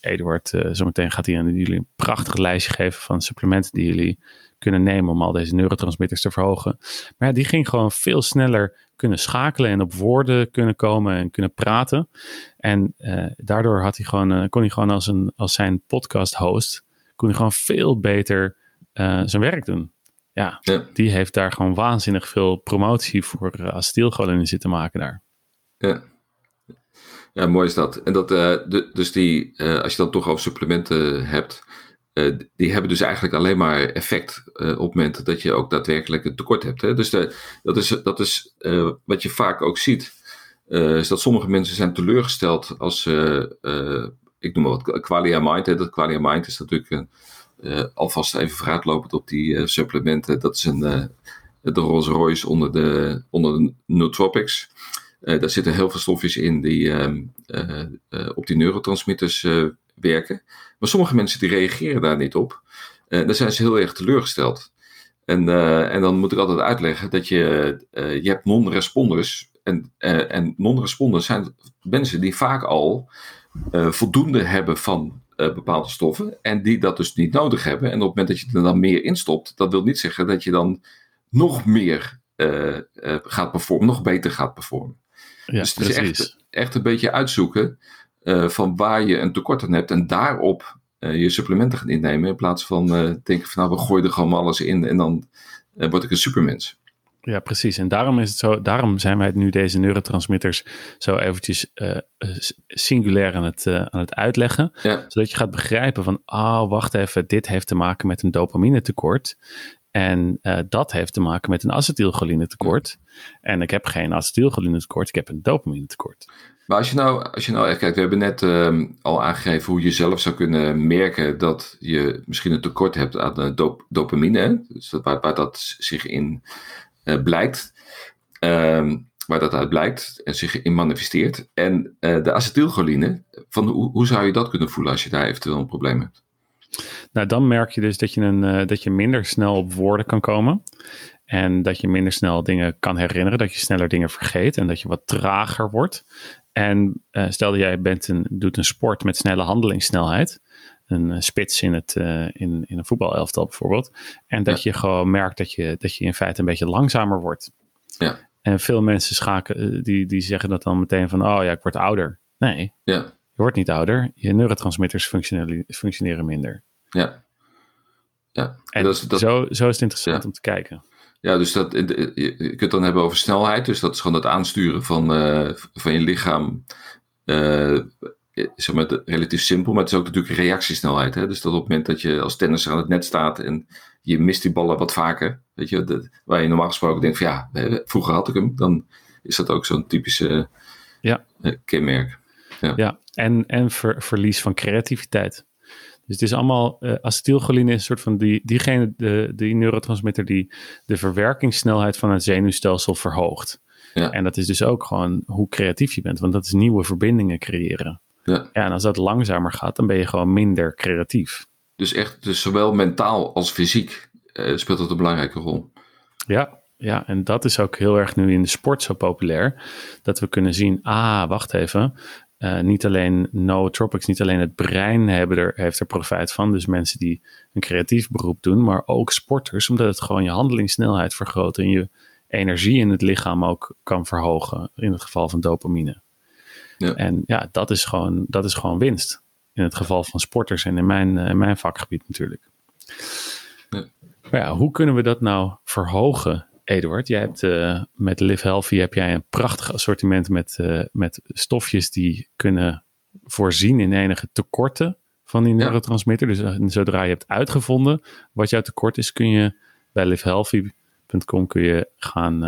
Eduard, 0.00 0.52
zometeen 0.72 1.10
gaat 1.10 1.26
hij 1.26 1.38
aan 1.38 1.54
jullie 1.54 1.78
een 1.78 1.86
prachtig 1.96 2.36
lijstje 2.36 2.72
geven 2.72 3.00
van 3.00 3.20
supplementen 3.20 3.70
die 3.72 3.86
jullie 3.86 4.18
kunnen 4.58 4.82
nemen 4.82 5.10
om 5.10 5.22
al 5.22 5.32
deze 5.32 5.54
neurotransmitters 5.54 6.20
te 6.20 6.30
verhogen. 6.30 6.76
Maar 7.18 7.28
ja, 7.28 7.34
die 7.34 7.44
ging 7.44 7.68
gewoon 7.68 7.92
veel 7.92 8.22
sneller 8.22 8.88
kunnen 8.96 9.18
schakelen 9.18 9.70
en 9.70 9.80
op 9.80 9.94
woorden 9.94 10.50
kunnen 10.50 10.76
komen 10.76 11.16
en 11.16 11.30
kunnen 11.30 11.52
praten. 11.52 12.08
En 12.56 12.94
daardoor 13.36 13.82
had 13.82 13.96
hij 13.96 14.06
gewoon, 14.06 14.48
kon 14.48 14.60
hij 14.60 14.70
gewoon 14.70 14.90
als, 14.90 15.06
een, 15.06 15.32
als 15.36 15.52
zijn 15.52 15.82
podcast 15.86 16.34
host, 16.34 16.84
kon 17.16 17.28
hij 17.28 17.36
gewoon 17.36 17.52
veel 17.52 18.00
beter 18.00 18.56
zijn 19.24 19.40
werk 19.40 19.64
doen. 19.64 19.92
Ja, 20.40 20.60
die 20.92 21.10
heeft 21.10 21.34
daar 21.34 21.52
gewoon 21.52 21.74
waanzinnig 21.74 22.28
veel 22.28 22.56
promotie 22.56 23.24
voor 23.24 23.52
uh, 23.60 24.28
in 24.38 24.46
zitten 24.46 24.70
maken 24.70 25.00
daar. 25.00 25.22
Ja. 25.76 26.02
Ja, 27.32 27.46
mooi 27.46 27.66
is 27.66 27.74
dat. 27.74 27.96
En 27.96 28.12
dat, 28.12 28.30
uh, 28.30 28.38
de, 28.38 28.90
dus 28.92 29.12
die, 29.12 29.52
uh, 29.56 29.80
als 29.80 29.96
je 29.96 30.02
dan 30.02 30.10
toch 30.10 30.28
over 30.28 30.40
supplementen 30.40 31.26
hebt, 31.26 31.64
uh, 32.12 32.36
die 32.56 32.72
hebben 32.72 32.90
dus 32.90 33.00
eigenlijk 33.00 33.34
alleen 33.34 33.56
maar 33.56 33.80
effect 33.80 34.42
op 34.54 34.66
het 34.66 34.78
moment 34.78 35.24
dat 35.24 35.42
je 35.42 35.52
ook 35.52 35.70
daadwerkelijk 35.70 36.24
een 36.24 36.36
tekort 36.36 36.62
hebt. 36.62 36.80
Hè? 36.80 36.94
Dus 36.94 37.10
de, 37.10 37.34
dat 37.62 37.76
is, 37.76 37.88
dat 37.88 38.20
is 38.20 38.54
wat 39.04 39.22
je 39.22 39.28
vaak 39.28 39.62
ook 39.62 39.78
ziet, 39.78 40.12
is 40.68 41.08
dat 41.08 41.20
sommige 41.20 41.48
mensen 41.48 41.76
zijn 41.76 41.92
teleurgesteld 41.92 42.74
als, 42.78 43.06
ik 44.38 44.54
noem 44.54 44.62
maar 44.62 44.78
wat, 44.82 45.00
Qualia 45.00 45.40
Mind. 45.40 45.66
Hè? 45.66 45.74
Dat 45.74 45.90
Qualia 45.90 46.18
Mind 46.18 46.46
is 46.46 46.58
natuurlijk 46.58 46.90
een 46.90 47.10
alvast 47.94 48.34
even 48.34 48.56
vooruitlopend 48.56 49.12
op 49.12 49.28
die 49.28 49.54
uh, 49.54 49.66
supplementen. 49.66 50.40
Dat 50.40 50.56
is 50.56 50.64
een, 50.64 50.82
uh, 50.82 51.04
de 51.62 51.80
Rolls 51.80 52.06
Royce 52.06 52.48
onder 52.48 52.72
de, 52.72 53.22
onder 53.30 53.58
de 53.58 53.72
nootropics. 53.86 54.70
daar 55.20 55.50
zitten 55.50 55.74
heel 55.74 55.90
veel 55.90 56.00
stofjes 56.00 56.36
in 56.36 56.60
die 56.60 56.92
ehm, 56.92 57.22
op 58.34 58.46
die 58.46 58.56
neurotransmitters 58.56 59.46
werken. 59.94 60.42
Maar 60.78 60.88
sommige 60.88 61.14
mensen 61.14 61.40
die 61.40 61.48
reageren 61.48 62.02
daar 62.02 62.16
niet 62.16 62.34
op. 62.34 62.62
dan 63.08 63.34
zijn 63.34 63.52
ze 63.52 63.62
heel 63.62 63.80
erg 63.80 63.92
teleurgesteld. 63.92 64.72
En, 65.24 65.48
en 65.90 66.00
dan 66.00 66.18
moet 66.18 66.32
ik 66.32 66.38
altijd 66.38 66.58
uitleggen 66.58 67.10
dat 67.10 67.28
je, 67.28 67.76
je 67.92 68.28
hebt 68.28 68.44
non-responders. 68.44 69.50
En, 69.62 69.92
en 70.28 70.54
non-responders 70.56 71.26
zijn 71.26 71.54
mensen 71.82 72.20
die 72.20 72.36
vaak 72.36 72.62
al 72.62 73.10
voldoende 73.72 74.42
hebben 74.42 74.76
van 74.76 75.22
uh, 75.40 75.54
bepaalde 75.54 75.88
stoffen 75.88 76.38
en 76.42 76.62
die 76.62 76.78
dat 76.78 76.96
dus 76.96 77.14
niet 77.14 77.32
nodig 77.32 77.64
hebben. 77.64 77.90
En 77.90 78.02
op 78.02 78.06
het 78.06 78.16
moment 78.16 78.28
dat 78.28 78.40
je 78.40 78.58
er 78.58 78.62
dan 78.62 78.80
meer 78.80 79.04
in 79.04 79.16
stopt, 79.16 79.56
dat 79.56 79.70
wil 79.70 79.82
niet 79.82 79.98
zeggen 79.98 80.26
dat 80.26 80.44
je 80.44 80.50
dan 80.50 80.82
nog 81.28 81.64
meer 81.64 82.20
uh, 82.36 82.76
uh, 82.94 83.16
gaat 83.22 83.50
performen, 83.50 83.86
nog 83.86 84.02
beter 84.02 84.30
gaat 84.30 84.54
performen. 84.54 84.96
Ja, 85.46 85.60
dus 85.60 85.74
het 85.74 85.88
is 85.88 85.96
echt, 85.96 86.36
echt 86.50 86.74
een 86.74 86.82
beetje 86.82 87.12
uitzoeken 87.12 87.78
van 88.46 88.76
waar 88.76 89.02
je 89.02 89.18
een 89.18 89.32
tekort 89.32 89.62
aan 89.62 89.72
hebt 89.72 89.90
en 89.90 90.06
daarop 90.06 90.78
je 90.98 91.30
supplementen 91.30 91.78
gaat 91.78 91.88
innemen. 91.88 92.28
In 92.28 92.36
plaats 92.36 92.66
van 92.66 92.86
denken 93.22 93.48
van 93.48 93.64
nou 93.64 93.70
we 93.70 93.78
gooien 93.78 94.04
er 94.04 94.12
gewoon 94.12 94.32
alles 94.32 94.60
in 94.60 94.84
en 94.84 94.96
dan 94.96 95.28
word 95.72 96.02
ik 96.02 96.10
een 96.10 96.16
supermens. 96.16 96.79
Ja, 97.22 97.40
precies. 97.40 97.78
En 97.78 97.88
daarom 97.88 98.18
is 98.18 98.28
het 98.28 98.38
zo, 98.38 98.62
daarom 98.62 98.98
zijn 98.98 99.18
wij 99.18 99.30
nu 99.34 99.50
deze 99.50 99.78
neurotransmitters 99.78 100.64
zo 100.98 101.16
eventjes 101.16 101.70
uh, 101.74 101.96
singulair 102.66 103.34
aan 103.34 103.44
het, 103.44 103.66
uh, 103.66 103.82
aan 103.82 104.00
het 104.00 104.14
uitleggen. 104.14 104.72
Zodat 104.82 105.30
je 105.30 105.36
gaat 105.36 105.50
begrijpen 105.50 106.04
van, 106.04 106.22
ah, 106.24 106.62
oh, 106.62 106.70
wacht 106.70 106.94
even, 106.94 107.26
dit 107.26 107.48
heeft 107.48 107.66
te 107.66 107.74
maken 107.74 108.06
met 108.06 108.22
een 108.22 108.30
dopamine 108.30 108.80
tekort. 108.80 109.36
En 109.90 110.38
uh, 110.42 110.58
dat 110.68 110.92
heeft 110.92 111.12
te 111.12 111.20
maken 111.20 111.50
met 111.50 111.64
een 111.64 111.72
acetylcholine 111.72 112.46
tekort. 112.46 112.98
En 113.40 113.62
ik 113.62 113.70
heb 113.70 113.86
geen 113.86 114.14
acetylcholine 114.14 114.78
tekort, 114.78 115.08
ik 115.08 115.14
heb 115.14 115.28
een 115.28 115.42
dopamine 115.42 115.86
tekort. 115.86 116.26
Maar 116.66 116.78
als 116.78 116.90
je 116.90 116.96
nou, 116.96 117.30
als 117.30 117.46
je 117.46 117.52
nou 117.52 117.68
echt 117.68 117.78
kijkt, 117.78 117.94
we 117.94 118.00
hebben 118.00 118.18
net 118.18 118.42
uh, 118.42 118.88
al 119.02 119.24
aangegeven 119.24 119.72
hoe 119.72 119.82
je 119.82 119.90
zelf 119.90 120.20
zou 120.20 120.34
kunnen 120.34 120.86
merken 120.86 121.38
dat 121.38 121.76
je 121.78 122.22
misschien 122.24 122.52
een 122.52 122.60
tekort 122.60 122.94
hebt 122.94 123.16
aan 123.16 123.54
dop 123.54 123.86
dopamine. 123.88 124.64
Dus 124.68 124.90
waar, 124.90 125.20
waar 125.20 125.34
dat 125.34 125.74
zich 125.78 126.06
in 126.06 126.42
blijkt. 127.24 127.72
Ehm, 128.38 128.96
waar 129.30 129.38
dat 129.38 129.54
uit 129.54 129.68
blijkt 129.68 130.20
en 130.24 130.34
zich 130.34 130.62
in 130.62 130.74
manifesteert. 130.74 131.48
En 131.54 131.96
uh, 132.00 132.22
de 132.22 132.32
acetylcholine, 132.32 133.22
van 133.48 133.68
hoe, 133.68 133.90
hoe 133.90 134.06
zou 134.06 134.26
je 134.26 134.32
dat 134.32 134.48
kunnen 134.48 134.70
voelen 134.70 134.92
als 134.92 135.04
je 135.04 135.10
daar 135.10 135.26
eventueel 135.26 135.58
een 135.58 135.66
probleem 135.66 136.00
hebt? 136.00 136.22
Nou, 137.12 137.26
dan 137.26 137.48
merk 137.48 137.70
je 137.70 137.80
dus 137.80 137.98
dat 137.98 138.14
je, 138.14 138.20
een, 138.20 138.42
uh, 138.42 138.66
dat 138.66 138.82
je 138.82 138.90
minder 138.90 139.24
snel 139.24 139.56
op 139.56 139.72
woorden 139.72 140.06
kan 140.06 140.20
komen. 140.20 140.62
En 141.24 141.62
dat 141.62 141.80
je 141.80 141.88
minder 141.88 142.12
snel 142.12 142.42
dingen 142.42 142.76
kan 142.78 142.96
herinneren. 142.96 143.38
Dat 143.38 143.52
je 143.52 143.58
sneller 143.58 143.88
dingen 143.88 144.10
vergeet. 144.10 144.56
En 144.56 144.66
dat 144.66 144.80
je 144.80 144.88
wat 144.88 145.02
trager 145.04 145.70
wordt. 145.70 146.04
En 146.52 147.04
stel 147.10 147.50
dat 147.50 147.60
jij 147.60 147.80
bent 147.80 148.08
een, 148.08 148.26
doet 148.30 148.56
een 148.56 148.64
sport 148.64 149.04
met 149.04 149.16
snelle 149.16 149.42
handelingssnelheid. 149.42 150.40
Een 150.90 151.22
spits 151.22 151.62
in, 151.62 151.72
het, 151.72 151.94
uh, 151.98 152.28
in, 152.32 152.64
in 152.66 152.78
een 152.78 152.84
voetbalelftal 152.84 153.44
bijvoorbeeld. 153.44 153.90
En 154.26 154.42
dat 154.42 154.62
je 154.62 154.72
gewoon 154.72 155.10
merkt 155.10 155.36
dat 155.36 155.52
je, 155.52 155.76
dat 155.78 155.94
je 155.94 156.04
in 156.04 156.14
feite 156.14 156.40
een 156.40 156.46
beetje 156.46 156.66
langzamer 156.66 157.20
wordt. 157.20 157.50
Ja. 157.98 158.28
En 158.42 158.60
veel 158.60 158.82
mensen 158.82 159.14
schaken, 159.14 159.82
die, 159.82 160.06
die 160.06 160.20
zeggen 160.20 160.48
dat 160.48 160.62
dan 160.62 160.78
meteen 160.78 161.08
van, 161.08 161.22
oh 161.26 161.44
ja, 161.44 161.50
ik 161.50 161.62
word 161.62 161.76
ouder. 161.76 162.18
Nee, 162.38 162.72
ja. 162.84 162.94
je 162.94 163.12
wordt 163.34 163.56
niet 163.56 163.70
ouder. 163.70 164.10
Je 164.14 164.34
neurotransmitters 164.34 165.06
functioneren, 165.06 165.64
functioneren 165.68 166.24
minder. 166.24 166.62
Ja. 166.88 167.24
ja. 168.30 168.56
En 168.70 168.84
dat 168.84 168.94
is, 168.94 169.00
dat, 169.00 169.18
zo, 169.18 169.46
zo 169.50 169.68
is 169.68 169.74
het 169.74 169.82
interessant 169.82 170.24
om 170.24 170.32
te 170.32 170.40
kijken. 170.40 170.84
Ja, 171.20 171.38
dus 171.38 171.52
dat, 171.52 171.72
je 171.72 172.34
kunt 172.36 172.60
het 172.60 172.70
dan 172.70 172.82
hebben 172.82 173.02
over 173.02 173.16
snelheid. 173.16 173.66
Dus 173.66 173.80
dat 173.80 173.94
is 173.94 174.00
gewoon 174.00 174.16
het 174.16 174.26
aansturen 174.26 174.82
van, 174.82 175.16
uh, 175.16 175.50
van 175.72 175.92
je 175.92 175.98
lichaam. 175.98 176.64
Uh, 177.24 177.78
zeg 178.32 178.74
maar, 178.74 179.00
relatief 179.04 179.40
simpel, 179.40 179.72
maar 179.72 179.82
het 179.82 179.92
is 179.92 179.98
ook 179.98 180.04
natuurlijk 180.04 180.34
reactiesnelheid. 180.34 181.14
Hè? 181.14 181.26
Dus 181.26 181.40
dat 181.40 181.52
op 181.52 181.60
het 181.60 181.68
moment 181.68 181.86
dat 181.86 182.00
je 182.00 182.20
als 182.20 182.36
tennisser 182.36 182.72
aan 182.72 182.78
het 182.78 182.88
net 182.88 183.04
staat 183.04 183.38
en 183.38 183.66
je 184.02 184.18
mist 184.18 184.42
die 184.42 184.52
ballen 184.52 184.78
wat 184.78 184.92
vaker, 184.92 185.42
weet 185.54 185.68
je, 185.68 185.84
dat, 185.84 186.08
waar 186.24 186.42
je 186.42 186.48
normaal 186.48 186.68
gesproken 186.68 187.00
denkt 187.00 187.18
van 187.18 187.26
ja, 187.26 187.50
vroeger 187.84 188.14
had 188.14 188.28
ik 188.28 188.34
hem, 188.34 188.52
dan 188.56 188.86
is 189.22 189.36
dat 189.36 189.50
ook 189.50 189.66
zo'n 189.66 189.86
typische 189.86 190.48
ja. 191.00 191.24
kenmerk. 191.64 192.18
Ja, 192.60 192.72
ja 192.76 192.98
en, 193.14 193.46
en 193.46 193.70
ver, 193.70 194.02
verlies 194.02 194.40
van 194.40 194.54
creativiteit. 194.54 195.46
Dus 196.06 196.20
het 196.20 196.22
is 196.22 196.32
allemaal, 196.32 196.76
uh, 196.80 196.94
acetylcholine 197.00 197.70
is 197.70 197.76
een 197.76 197.80
soort 197.80 198.00
van 198.00 198.18
die, 198.18 198.40
diegene, 198.44 198.92
de, 198.96 199.32
die 199.34 199.54
neurotransmitter 199.54 200.24
die 200.24 200.52
de 200.86 200.96
verwerkingssnelheid 200.96 201.96
van 201.96 202.10
het 202.10 202.22
zenuwstelsel 202.22 202.94
verhoogt. 202.94 203.60
Ja. 203.94 204.10
En 204.10 204.24
dat 204.24 204.36
is 204.36 204.46
dus 204.46 204.62
ook 204.62 204.84
gewoon 204.84 205.22
hoe 205.26 205.48
creatief 205.48 205.92
je 205.92 206.00
bent, 206.00 206.18
want 206.18 206.32
dat 206.32 206.44
is 206.44 206.52
nieuwe 206.52 206.84
verbindingen 206.84 207.38
creëren. 207.38 208.00
Ja. 208.30 208.48
ja, 208.52 208.64
en 208.64 208.72
als 208.72 208.82
dat 208.82 208.96
langzamer 208.96 209.52
gaat, 209.52 209.76
dan 209.76 209.86
ben 209.86 209.96
je 209.96 210.06
gewoon 210.06 210.32
minder 210.32 210.74
creatief. 210.74 211.46
Dus 211.76 211.92
echt, 211.92 212.22
dus 212.22 212.40
zowel 212.40 212.74
mentaal 212.74 213.34
als 213.34 213.50
fysiek 213.50 214.08
uh, 214.32 214.56
speelt 214.56 214.78
dat 214.78 214.90
een 214.90 214.96
belangrijke 214.96 215.40
rol. 215.40 215.72
Ja, 216.26 216.58
ja, 216.76 217.06
en 217.06 217.24
dat 217.24 217.44
is 217.44 217.58
ook 217.58 217.76
heel 217.76 217.96
erg 217.96 218.16
nu 218.16 218.32
in 218.32 218.42
de 218.42 218.48
sport 218.48 218.82
zo 218.82 218.94
populair. 218.94 219.62
Dat 220.02 220.18
we 220.18 220.26
kunnen 220.26 220.54
zien, 220.54 220.78
ah, 220.82 221.28
wacht 221.28 221.54
even. 221.54 221.94
Uh, 222.38 222.60
niet 222.60 222.86
alleen 222.86 223.28
nootropics, 223.30 224.06
niet 224.06 224.20
alleen 224.20 224.40
het 224.40 224.54
brein 224.54 225.08
hebben 225.08 225.38
er, 225.38 225.52
heeft 225.56 225.80
er 225.80 225.86
profijt 225.86 226.32
van. 226.32 226.52
Dus 226.52 226.66
mensen 226.66 226.98
die 226.98 227.22
een 227.52 227.60
creatief 227.60 228.08
beroep 228.08 228.42
doen, 228.42 228.64
maar 228.64 228.82
ook 228.86 229.12
sporters, 229.12 229.70
omdat 229.70 229.86
het 229.86 230.00
gewoon 230.00 230.24
je 230.24 230.30
handelingssnelheid 230.30 231.14
vergroot 231.14 231.58
en 231.58 231.68
je 231.68 231.88
energie 232.28 232.78
in 232.78 232.88
het 232.88 233.02
lichaam 233.02 233.44
ook 233.44 233.76
kan 233.82 234.06
verhogen. 234.06 234.70
In 234.74 234.92
het 234.92 235.02
geval 235.02 235.28
van 235.28 235.40
dopamine. 235.40 236.02
Ja. 236.86 236.94
En 236.94 237.22
ja, 237.26 237.48
dat 237.52 237.70
is, 237.70 237.84
gewoon, 237.84 238.24
dat 238.28 238.44
is 238.44 238.54
gewoon 238.54 238.78
winst. 238.78 239.22
In 239.52 239.62
het 239.62 239.74
geval 239.74 240.04
van 240.04 240.20
sporters 240.20 240.64
en 240.64 240.78
in 240.78 240.86
mijn, 240.86 241.18
in 241.18 241.38
mijn 241.38 241.56
vakgebied 241.56 242.02
natuurlijk. 242.08 242.48
Ja. 243.70 243.86
Maar 244.30 244.40
ja, 244.40 244.54
hoe 244.54 244.70
kunnen 244.70 244.94
we 244.94 245.02
dat 245.02 245.20
nou 245.20 245.52
verhogen, 245.64 246.46
Eduard? 246.64 247.08
Jij 247.08 247.20
hebt 247.20 247.42
uh, 247.42 247.82
met 247.94 248.20
Live 248.20 248.46
Healthy 248.46 248.76
heb 248.76 248.94
jij 248.94 249.14
een 249.14 249.24
prachtig 249.30 249.72
assortiment 249.72 250.28
met, 250.28 250.58
uh, 250.60 250.82
met 250.92 251.20
stofjes 251.24 251.90
die 251.90 252.28
kunnen 252.36 252.84
voorzien 253.24 253.80
in 253.80 253.92
enige 253.92 254.28
tekorten 254.32 254.96
van 255.24 255.44
die 255.44 255.54
neurotransmitter. 255.54 256.26
Dus 256.26 256.38
uh, 256.38 256.56
zodra 256.66 257.02
je 257.02 257.08
hebt 257.08 257.28
uitgevonden 257.28 258.02
wat 258.32 258.50
jouw 258.50 258.60
tekort 258.60 258.98
is, 258.98 259.12
kun 259.12 259.28
je 259.30 259.54
bij 259.92 260.06
livehealthy.com 260.06 261.46
kun 261.46 261.62
je 261.62 261.88
gaan, 261.96 262.40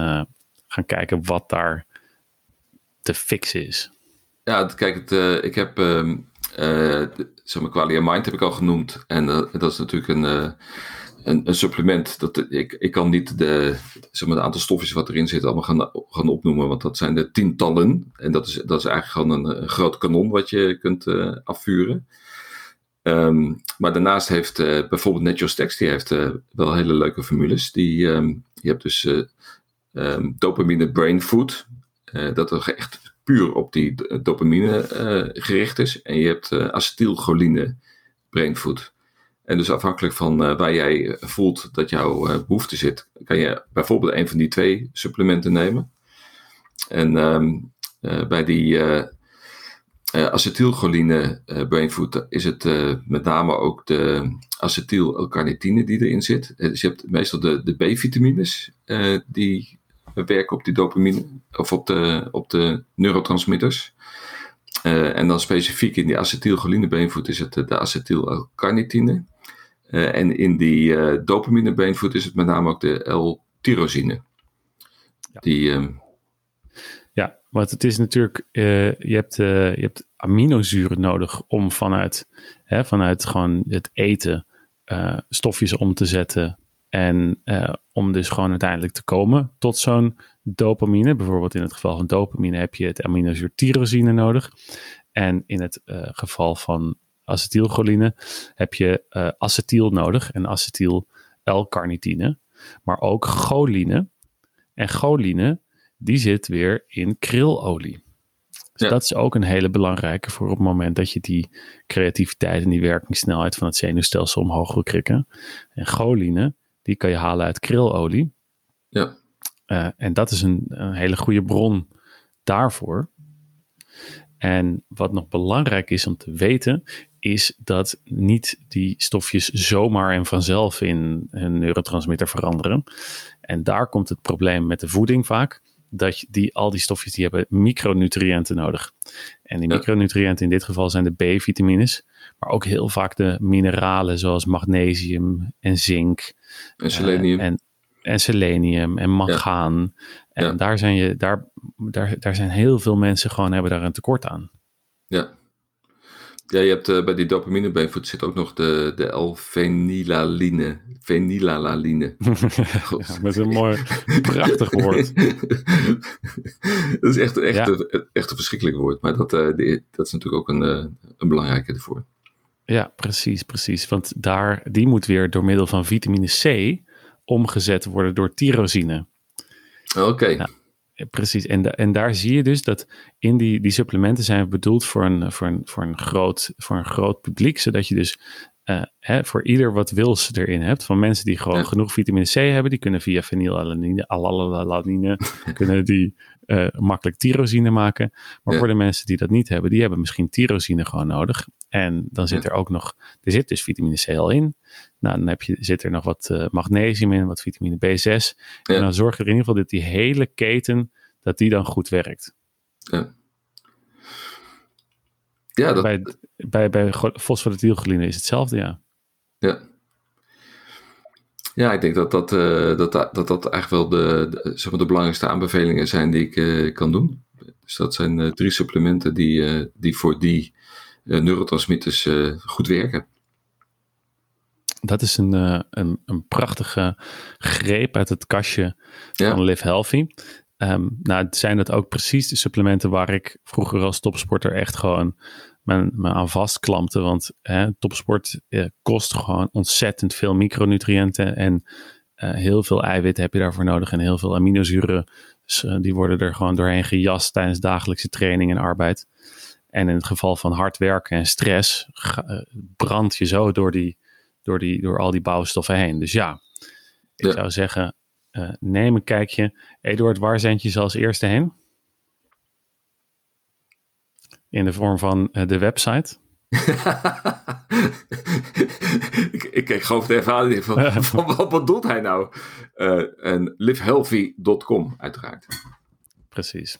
gaan 0.66 0.86
kijken 0.86 1.24
wat 1.24 1.48
daar 1.48 1.86
te 3.02 3.14
fixen 3.14 3.66
is. 3.66 3.92
Ja, 4.44 4.64
kijk, 4.64 4.94
het, 4.94 5.12
uh, 5.12 5.44
ik 5.44 5.54
heb 5.54 5.78
uh, 5.78 6.08
uh, 6.58 7.06
zeg 7.44 7.62
maar, 7.62 7.70
Qualia 7.70 8.00
Mind 8.00 8.25
heb 8.25 8.34
ik 8.34 8.42
al 8.42 8.50
genoemd. 8.50 9.04
En 9.06 9.26
dat 9.52 9.72
is 9.72 9.78
natuurlijk 9.78 10.12
een, 10.12 10.22
een, 11.25 11.49
een, 11.49 11.54
supplement. 11.54 12.18
Dat, 12.20 12.46
ik, 12.49 12.72
ik 12.72 12.92
kan 12.92 13.11
niet 13.11 13.38
de, 13.38 13.76
zeg 14.11 14.28
maar, 14.28 14.37
de 14.37 14.42
aantal 14.42 14.61
stofjes 14.61 14.92
wat 14.92 15.08
erin 15.08 15.28
zit 15.28 15.44
allemaal 15.44 15.62
gaan, 15.62 15.90
gaan 16.08 16.28
opnoemen. 16.28 16.68
Want 16.68 16.82
dat 16.82 16.96
zijn 16.96 17.14
de 17.14 17.30
tientallen. 17.30 18.12
En 18.16 18.32
dat 18.32 18.46
is, 18.46 18.54
dat 18.54 18.78
is 18.78 18.84
eigenlijk 18.84 19.30
gewoon 19.30 19.46
een, 19.46 19.68
groot 19.68 19.99
kanon 19.99 20.30
wat 20.30 20.50
je 20.50 20.78
kunt 20.80 21.06
afvuren. 21.44 22.06
Um, 23.02 23.62
maar 23.78 23.92
daarnaast 23.92 24.28
heeft 24.28 24.56
bijvoorbeeld 24.88 25.25
Netjostex, 25.25 25.76
die 25.76 25.88
heeft 25.88 26.14
wel 26.52 26.75
hele 26.75 26.94
leuke 26.94 27.22
formules. 27.22 27.72
Die, 27.72 28.06
um, 28.06 28.44
je 28.54 28.68
hebt 28.68 28.82
dus 28.82 29.08
dopamine 30.38 30.92
brain 30.92 31.22
food. 31.22 31.66
dat 32.34 32.52
is 32.52 32.72
echt 32.72 33.12
op 33.40 33.72
die 33.72 34.20
dopamine 34.22 34.88
uh, 34.92 35.42
gericht 35.42 35.78
is. 35.78 36.02
En 36.02 36.18
je 36.18 36.26
hebt 36.26 36.50
uh, 36.50 36.66
acetylcholine 36.66 37.76
brainfood. 38.30 38.92
En 39.44 39.56
dus 39.56 39.70
afhankelijk 39.70 40.14
van 40.14 40.42
uh, 40.42 40.56
waar 40.56 40.74
jij 40.74 41.16
voelt 41.20 41.68
dat 41.72 41.90
jouw 41.90 42.44
behoefte 42.46 42.76
zit, 42.76 43.08
kan 43.24 43.38
je 43.38 43.62
bijvoorbeeld 43.72 44.12
een 44.12 44.28
van 44.28 44.38
die 44.38 44.48
twee 44.48 44.90
supplementen 44.92 45.52
nemen. 45.52 45.90
En 46.88 47.16
um, 47.16 47.72
bij 48.28 48.44
die 48.44 48.80
acetylcholine 50.12 51.42
brainfood 51.68 52.26
is 52.28 52.44
het 52.44 52.64
met 53.06 53.24
name 53.24 53.56
ook 53.56 53.86
de 53.86 54.32
acetyl-L-carnitine 54.58 55.84
die 55.84 56.00
erin 56.00 56.22
zit. 56.22 56.54
Dus 56.56 56.80
je 56.80 56.88
hebt 56.88 57.10
meestal 57.10 57.40
de, 57.40 57.62
de 57.62 57.74
B-vitamines 57.74 58.72
die 59.26 59.80
we 60.14 60.25
werken 60.25 60.57
op 60.57 60.64
die 60.64 60.75
dopamine 60.75 61.25
of 61.52 61.73
op 61.73 61.87
de, 61.87 62.28
op 62.31 62.50
de 62.50 62.85
neurotransmitters. 62.95 63.95
Uh, 64.87 65.19
en 65.19 65.28
dan 65.28 65.40
specifiek 65.40 65.97
in 65.97 66.07
die 66.07 66.19
acetylcholine-beenvoet 66.19 67.28
is 67.28 67.38
het 67.38 67.52
de 67.52 67.78
acetylcarnitine. 67.78 69.25
Uh, 69.90 70.14
en 70.14 70.37
in 70.37 70.57
die 70.57 70.92
uh, 70.92 71.19
dopamine-beenvoet 71.25 72.14
is 72.14 72.25
het 72.25 72.35
met 72.35 72.47
name 72.47 72.71
ook 72.71 72.81
de 72.81 73.12
L-tyrosine. 73.12 74.23
Ja. 75.33 75.40
Die, 75.40 75.71
uh, 75.71 75.87
ja, 77.12 77.38
want 77.50 77.71
het 77.71 77.85
is 77.85 77.99
natuurlijk, 77.99 78.45
je, 78.52 78.97
hebt, 78.99 79.37
je 79.37 79.76
hebt 79.81 80.07
aminozuren 80.16 81.00
nodig 81.00 81.42
om 81.47 81.73
vanuit, 81.73 82.28
hè, 82.64 82.85
vanuit 82.85 83.25
gewoon 83.25 83.64
het 83.69 83.90
eten 83.92 84.47
stofjes 85.28 85.76
om 85.76 85.95
te 85.95 86.07
zetten 86.07 86.59
en 86.92 87.40
uh, 87.44 87.72
om 87.92 88.12
dus 88.12 88.28
gewoon 88.28 88.50
uiteindelijk 88.50 88.92
te 88.92 89.04
komen 89.04 89.52
tot 89.58 89.76
zo'n 89.76 90.18
dopamine. 90.42 91.14
Bijvoorbeeld 91.14 91.54
in 91.54 91.62
het 91.62 91.72
geval 91.72 91.96
van 91.96 92.06
dopamine 92.06 92.56
heb 92.56 92.75
je 92.75 92.87
het 92.87 93.02
aminozuur 93.02 93.52
tyrosine 93.54 94.12
nodig. 94.12 94.50
En 95.12 95.42
in 95.46 95.61
het 95.61 95.80
uh, 95.84 96.02
geval 96.02 96.54
van 96.54 96.96
acetylcholine 97.25 98.14
heb 98.54 98.75
je 98.75 99.04
uh, 99.11 99.28
acetyl 99.38 99.90
nodig 99.90 100.30
en 100.30 100.49
acetyl 100.49 101.08
L-carnitine. 101.44 102.38
Maar 102.82 103.00
ook 103.00 103.25
choline. 103.25 104.08
En 104.75 104.88
choline, 104.88 105.61
die 105.96 106.16
zit 106.16 106.49
weer 106.49 106.84
in 106.87 107.18
krilolie. 107.18 108.04
Dus 108.72 108.82
ja. 108.82 108.88
dat 108.88 109.02
is 109.02 109.14
ook 109.14 109.34
een 109.34 109.42
hele 109.42 109.70
belangrijke 109.70 110.30
voor 110.30 110.46
op 110.49 110.56
het 110.56 110.66
moment 110.66 110.96
dat 110.96 111.12
je 111.12 111.20
die 111.20 111.49
creativiteit 111.87 112.64
en 112.64 112.70
die 112.70 112.80
werkingssnelheid 112.80 113.54
van 113.54 113.66
het 113.66 113.76
zenuwstelsel 113.76 114.42
omhoog 114.42 114.75
wil 114.75 114.82
krikken. 114.82 115.26
En 115.70 115.87
choline, 115.87 116.54
die 116.82 116.96
kan 116.96 117.10
je 117.10 117.16
halen 117.16 117.46
uit 117.46 117.58
krilolie. 117.58 118.34
Ja. 118.88 119.16
Uh, 119.66 119.88
en 119.96 120.12
dat 120.12 120.30
is 120.30 120.42
een, 120.42 120.64
een, 120.68 120.92
hele 120.92 121.16
goede 121.16 121.42
bron 121.42 121.88
daarvoor. 122.44 123.10
En 124.38 124.84
wat 124.88 125.12
nog 125.12 125.28
belangrijk 125.28 125.90
is 125.90 126.06
om 126.06 126.16
te 126.16 126.32
weten, 126.32 126.82
is 127.18 127.58
dat 127.58 128.00
niet 128.04 128.60
die 128.68 128.94
stofjes 128.98 129.48
zomaar 129.48 130.14
en 130.14 130.26
vanzelf 130.26 130.80
in 130.80 131.28
een 131.30 131.58
neurotransmitter 131.58 132.28
veranderen. 132.28 132.84
En 133.40 133.62
daar 133.62 133.88
komt 133.88 134.08
het 134.08 134.22
probleem 134.22 134.66
met 134.66 134.80
de 134.80 134.88
voeding 134.88 135.26
vaak. 135.26 135.62
Dat 135.90 136.24
die, 136.28 136.54
al 136.54 136.70
die 136.70 136.80
stofjes 136.80 137.12
die 137.12 137.22
hebben 137.22 137.46
micronutriënten 137.48 138.56
nodig. 138.56 138.92
En 139.42 139.58
die 139.58 139.68
micronutriënten 139.68 140.44
in 140.44 140.50
dit 140.50 140.64
geval 140.64 140.90
zijn 140.90 141.04
de 141.04 141.36
B-vitamines. 141.36 142.06
Maar 142.42 142.52
ook 142.52 142.64
heel 142.64 142.88
vaak 142.88 143.16
de 143.16 143.37
mineralen 143.40 144.18
zoals 144.18 144.44
magnesium 144.44 145.54
en 145.61 145.78
zink. 145.78 146.32
En 146.76 146.90
selenium. 146.90 147.40
en, 147.40 147.61
en 148.02 148.20
selenium 148.20 148.99
en 148.99 149.11
mangaan. 149.11 149.94
En 150.32 150.56
Daar, 150.56 150.78
zijn 150.78 150.94
je, 150.94 151.16
daar, 151.16 151.49
daar, 151.76 152.14
daar 152.18 152.34
zijn 152.34 152.50
heel 152.50 152.78
veel 152.78 152.96
mensen 152.96 153.30
gewoon 153.30 153.52
hebben 153.52 153.70
daar 153.70 153.82
een 153.82 153.92
tekort 153.92 154.26
aan. 154.26 154.50
Ja. 155.06 155.30
Ja, 156.46 156.61
je 156.61 156.68
hebt 156.68 156.88
uh, 156.88 157.04
bij 157.04 157.14
die 157.14 157.26
dopamine 157.26 157.70
bijvoet 157.70 158.06
zit 158.06 158.22
ook 158.22 158.34
nog 158.34 158.52
de, 158.52 158.92
de 158.96 159.16
L-fenilaline. 159.16 160.80
Fenilalaline. 161.00 162.16
ja, 162.99 163.18
met 163.22 163.37
een 163.37 163.49
mooi, 163.49 163.82
prachtig 164.22 164.70
woord. 164.70 165.14
dat 167.00 167.11
is 167.11 167.16
echt, 167.16 167.37
echt, 167.37 167.68
een, 167.68 168.08
echt 168.12 168.30
een 168.30 168.37
verschrikkelijk 168.37 168.76
woord. 168.76 169.02
Maar 169.02 169.16
dat, 169.16 169.32
uh, 169.32 169.54
die, 169.56 169.84
dat 169.90 170.06
is 170.06 170.12
natuurlijk 170.12 170.42
ook 170.42 170.49
een, 170.49 170.62
uh, 170.62 170.84
een 171.16 171.28
belangrijke 171.28 171.72
ervoor. 171.72 172.04
Ja, 172.64 172.92
precies, 172.97 173.42
precies. 173.42 173.88
Want 173.88 174.12
daar, 174.16 174.62
die 174.71 174.87
moet 174.87 175.07
weer 175.07 175.31
door 175.31 175.45
middel 175.45 175.66
van 175.66 175.85
vitamine 175.85 176.26
C 176.26 176.76
omgezet 177.25 177.85
worden 177.85 178.14
door 178.14 178.35
tyrosine. 178.35 179.07
Oké. 179.97 180.47
precies. 181.11 181.47
En, 181.47 181.75
en 181.75 181.92
daar 181.92 182.14
zie 182.14 182.35
je 182.35 182.42
dus 182.42 182.62
dat 182.62 182.87
in 183.19 183.37
die, 183.37 183.61
die 183.61 183.71
supplementen 183.71 184.25
zijn 184.25 184.49
bedoeld 184.49 184.85
voor 184.85 185.04
een, 185.04 185.33
voor, 185.33 185.47
een, 185.47 185.61
voor, 185.64 185.83
een 185.83 185.99
groot, 185.99 186.52
voor 186.57 186.76
een 186.76 186.85
groot 186.85 187.21
publiek. 187.21 187.59
Zodat 187.59 187.88
je 187.88 187.95
dus 187.95 188.19
uh, 188.64 188.83
hè, 188.99 189.25
voor 189.25 189.45
ieder 189.45 189.73
wat 189.73 189.90
wils 189.90 190.35
erin 190.35 190.61
hebt. 190.61 190.85
Van 190.85 190.99
mensen 190.99 191.25
die 191.25 191.38
gewoon 191.38 191.66
genoeg 191.66 191.92
vitamine 191.92 192.25
C 192.25 192.35
hebben. 192.35 192.71
Die 192.71 192.78
kunnen 192.78 193.00
via 193.00 193.23
fenylalanine, 193.23 194.09
alalanine, 194.09 195.19
kunnen 195.54 195.85
die 195.85 196.14
uh, 196.47 196.69
makkelijk 196.71 197.19
tyrosine 197.19 197.71
maken. 197.71 198.12
Maar 198.42 198.59
voor 198.59 198.66
de 198.66 198.75
mensen 198.75 199.07
die 199.07 199.16
dat 199.16 199.31
niet 199.31 199.49
hebben, 199.49 199.71
die 199.71 199.81
hebben 199.81 200.00
misschien 200.00 200.28
tyrosine 200.28 200.85
gewoon 200.85 201.07
nodig. 201.07 201.49
En 201.69 202.07
dan 202.11 202.28
zit 202.28 202.45
er 202.45 202.52
ook 202.52 202.69
nog, 202.69 202.95
er 203.23 203.33
zit 203.33 203.49
dus 203.49 203.62
vitamine 203.62 203.97
C 203.97 204.09
al 204.09 204.31
in. 204.31 204.54
Nou, 204.99 205.19
dan 205.19 205.26
heb 205.26 205.42
je, 205.42 205.57
zit 205.61 205.83
er 205.83 205.90
nog 205.90 206.04
wat 206.04 206.28
uh, 206.33 206.47
magnesium 206.50 207.12
in, 207.12 207.26
wat 207.26 207.40
vitamine 207.40 207.76
B6. 207.76 208.38
En 208.62 208.81
dan 208.81 208.95
zorg 208.95 209.16
je 209.16 209.23
er 209.23 209.28
in 209.28 209.37
ieder 209.37 209.45
geval 209.45 209.61
dat 209.61 209.69
die 209.69 209.83
hele 209.83 210.26
keten, 210.26 210.92
dat 211.21 211.38
die 211.38 211.50
dan 211.50 211.64
goed 211.64 211.88
werkt. 211.88 212.35
Ja. 212.78 213.14
Ja, 215.52 215.73
dat... 215.73 215.82
Bij, 215.82 216.02
bij, 216.37 216.71
bij 216.71 216.87
is 218.06 218.14
hetzelfde, 218.14 218.56
ja. 218.56 218.80
Ja. 219.38 219.71
Ja, 221.54 221.73
ik 221.73 221.80
denk 221.80 221.94
dat 221.94 222.11
dat, 222.11 222.32
uh, 222.32 222.76
dat, 222.76 222.92
dat, 222.92 223.28
dat 223.28 223.47
eigenlijk 223.49 223.68
wel 223.68 223.88
de, 223.88 224.28
de, 224.30 224.52
zeg 224.54 224.71
maar 224.71 224.80
de 224.80 224.87
belangrijkste 224.87 225.28
aanbevelingen 225.28 225.88
zijn 225.88 226.11
die 226.11 226.26
ik 226.26 226.37
uh, 226.37 226.75
kan 226.75 226.92
doen. 226.92 227.25
Dus 227.61 227.76
dat 227.76 227.94
zijn 227.94 228.18
uh, 228.18 228.30
drie 228.32 228.50
supplementen 228.50 229.14
die, 229.14 229.71
die 229.75 229.97
voor 229.97 230.18
die 230.18 230.55
neurotransmitters 231.03 232.09
goed 232.44 232.66
werken. 232.66 233.07
Dat 234.81 235.03
is 235.03 235.16
een, 235.16 235.33
een, 235.70 236.03
een 236.05 236.26
prachtige 236.29 236.98
greep 237.38 237.96
uit 237.96 238.09
het 238.09 238.26
kastje 238.26 238.76
van 239.12 239.42
Live 239.42 239.62
Healthy. 239.62 240.07
Um, 240.57 240.98
nou, 241.03 241.26
zijn 241.31 241.57
dat 241.57 241.70
ook 241.70 241.88
precies 241.88 242.29
de 242.29 242.37
supplementen 242.37 242.90
waar 242.90 243.11
ik 243.11 243.38
vroeger 243.44 243.81
als 243.81 244.00
topsporter 244.00 244.53
echt 244.53 244.76
gewoon 244.76 245.16
me, 245.62 245.90
me 245.92 246.12
aan 246.12 246.29
vastklampte. 246.29 247.01
Want 247.01 247.31
hè, 247.42 247.75
topsport 247.75 248.40
eh, 248.48 248.66
kost 248.83 249.14
gewoon 249.14 249.48
ontzettend 249.53 250.14
veel 250.14 250.35
micronutriënten 250.35 251.37
en 251.37 251.62
uh, 252.16 252.31
heel 252.31 252.62
veel 252.62 252.83
eiwit 252.83 253.16
heb 253.16 253.33
je 253.33 253.38
daarvoor 253.38 253.64
nodig 253.64 253.92
en 253.92 254.01
heel 254.01 254.18
veel 254.18 254.35
aminozuren. 254.35 255.11
Dus, 255.44 255.62
uh, 255.64 255.77
die 255.81 255.94
worden 255.94 256.18
er 256.18 256.35
gewoon 256.35 256.55
doorheen 256.55 256.85
gejast 256.85 257.33
tijdens 257.33 257.61
dagelijkse 257.61 258.09
training 258.09 258.51
en 258.51 258.59
arbeid. 258.59 259.07
En 259.68 259.88
in 259.88 259.94
het 259.94 260.07
geval 260.07 260.37
van 260.37 260.53
hard 260.53 260.79
werken 260.79 261.16
en 261.16 261.27
stress 261.27 261.88
brand 262.77 263.16
je 263.16 263.25
zo 263.25 263.53
door, 263.53 263.70
die, 263.70 263.98
door, 264.42 264.59
die, 264.59 264.81
door 264.81 264.98
al 264.98 265.11
die 265.11 265.20
bouwstoffen 265.20 265.77
heen. 265.77 265.98
Dus 265.98 266.12
ja, 266.12 266.40
ik 267.16 267.33
zou 267.33 267.51
zeggen, 267.51 267.94
neem 268.59 268.94
een 268.94 269.05
kijkje. 269.05 269.59
Eduard, 269.81 270.18
waar 270.18 270.40
zend 270.40 270.62
je 270.62 270.68
ze 270.68 270.81
als 270.81 270.94
eerste 270.94 271.27
heen? 271.27 271.53
In 274.52 274.64
de 274.64 274.72
vorm 274.72 274.98
van 274.98 275.28
uh, 275.32 275.46
de 275.46 275.58
website? 275.58 276.16
ik, 279.32 279.50
ik 279.52 279.82
gewoon 279.82 280.06
even 280.08 280.34
aan 280.34 280.62
van, 280.62 280.92
van 281.02 281.36
wat 281.36 281.48
bedoelt 281.48 281.84
hij 281.84 282.00
nou? 282.00 282.28
Uh, 282.76 283.26
en 283.26 283.54
livehealthy.com 283.56 284.94
uiteraard. 284.98 285.46
Precies. 286.28 286.78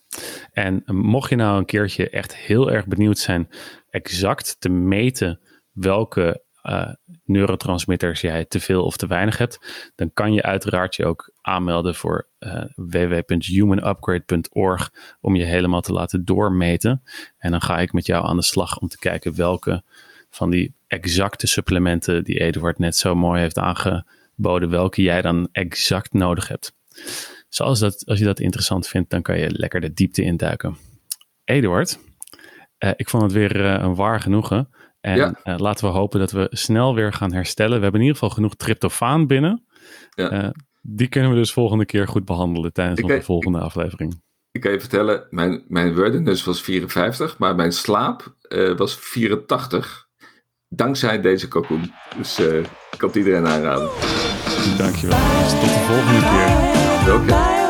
En 0.53 0.83
mocht 0.87 1.31
je 1.31 1.37
nou 1.37 1.59
een 1.59 1.65
keertje 1.65 2.11
echt 2.11 2.37
heel 2.37 2.71
erg 2.71 2.87
benieuwd 2.87 3.19
zijn 3.19 3.49
exact 3.91 4.57
te 4.61 4.69
meten 4.69 5.41
welke 5.73 6.42
uh, 6.63 6.89
neurotransmitters 7.25 8.21
jij 8.21 8.45
te 8.45 8.61
veel 8.61 8.85
of 8.85 8.97
te 8.97 9.07
weinig 9.07 9.39
hebt, 9.39 9.91
dan 9.95 10.13
kan 10.13 10.33
je 10.33 10.43
uiteraard 10.43 10.97
je 10.97 11.05
ook 11.05 11.33
aanmelden 11.41 11.95
voor 11.95 12.29
uh, 12.41 12.65
www.humanupgrade.org 12.77 14.93
om 15.21 15.37
je 15.37 15.45
helemaal 15.45 15.81
te 15.81 15.93
laten 15.93 16.25
doormeten. 16.25 17.03
En 17.39 17.51
dan 17.51 17.63
ga 17.63 17.79
ik 17.79 17.93
met 17.93 18.07
jou 18.07 18.27
aan 18.27 18.37
de 18.37 18.43
slag 18.43 18.79
om 18.79 18.89
te 18.89 18.99
kijken 18.99 19.37
welke 19.37 19.83
van 20.31 20.51
die 20.51 20.75
exacte 20.87 21.47
supplementen 21.47 22.25
die 22.25 22.41
Eduard 22.41 22.79
net 22.79 22.97
zo 22.97 23.15
mooi 23.15 23.41
heeft 23.41 23.59
aangeboden, 23.59 24.71
welke 24.71 25.03
jij 25.03 25.23
dan 25.23 25.49
exact 25.53 26.13
nodig 26.13 26.49
hebt. 26.49 26.75
Zoals 27.49 27.79
dat, 27.79 28.03
als 28.07 28.19
je 28.19 28.25
dat 28.25 28.41
interessant 28.41 28.89
vindt, 28.89 29.11
dan 29.11 29.23
kan 29.23 29.39
je 29.39 29.51
lekker 29.51 29.81
de 29.81 29.93
diepte 29.93 30.23
induiken. 30.23 30.77
Eduard, 31.45 31.99
uh, 32.79 32.91
ik 32.97 33.09
vond 33.09 33.23
het 33.23 33.33
weer 33.33 33.61
een 33.61 33.95
waar 33.95 34.21
genoegen. 34.21 34.69
En 35.03 35.17
ja. 35.17 35.35
uh, 35.45 35.57
laten 35.59 35.87
we 35.87 35.93
hopen 35.93 36.21
dat 36.21 36.31
we 36.31 36.47
snel 36.51 36.95
weer 36.95 37.13
gaan 37.13 37.33
herstellen. 37.33 37.77
We 37.77 37.83
hebben 37.83 38.01
in 38.01 38.07
ieder 38.07 38.21
geval 38.21 38.35
genoeg 38.35 38.55
tryptofaan 38.55 39.27
binnen. 39.27 39.67
Ja. 40.11 40.33
Uh, 40.33 40.51
die 40.81 41.09
kunnen 41.09 41.31
we 41.31 41.37
dus 41.37 41.53
volgende 41.53 41.85
keer 41.85 42.09
goed 42.09 42.25
behandelen 42.25 42.73
tijdens 42.73 42.99
ik 42.99 43.05
onze 43.05 43.23
volgende 43.23 43.59
ik, 43.59 43.65
aflevering. 43.65 44.23
Ik 44.51 44.61
kan 44.61 44.73
je 44.73 44.81
vertellen, 44.81 45.27
mijn, 45.31 45.65
mijn 45.69 45.95
wordiness 45.95 46.45
was 46.45 46.63
54, 46.63 47.39
maar 47.39 47.55
mijn 47.55 47.73
slaap 47.73 48.37
uh, 48.49 48.77
was 48.77 48.97
84. 48.97 50.09
Dankzij 50.69 51.21
deze 51.21 51.49
cocoon. 51.49 51.93
Dus 52.17 52.39
ik 52.39 52.69
kan 52.97 53.09
het 53.09 53.17
iedereen 53.17 53.47
aanraden. 53.47 53.91
Dankjewel. 54.79 55.19
Dus 55.19 55.51
tot 55.51 55.61
de 55.61 55.85
volgende 55.87 56.21
keer. 56.21 57.15
Oké. 57.15 57.62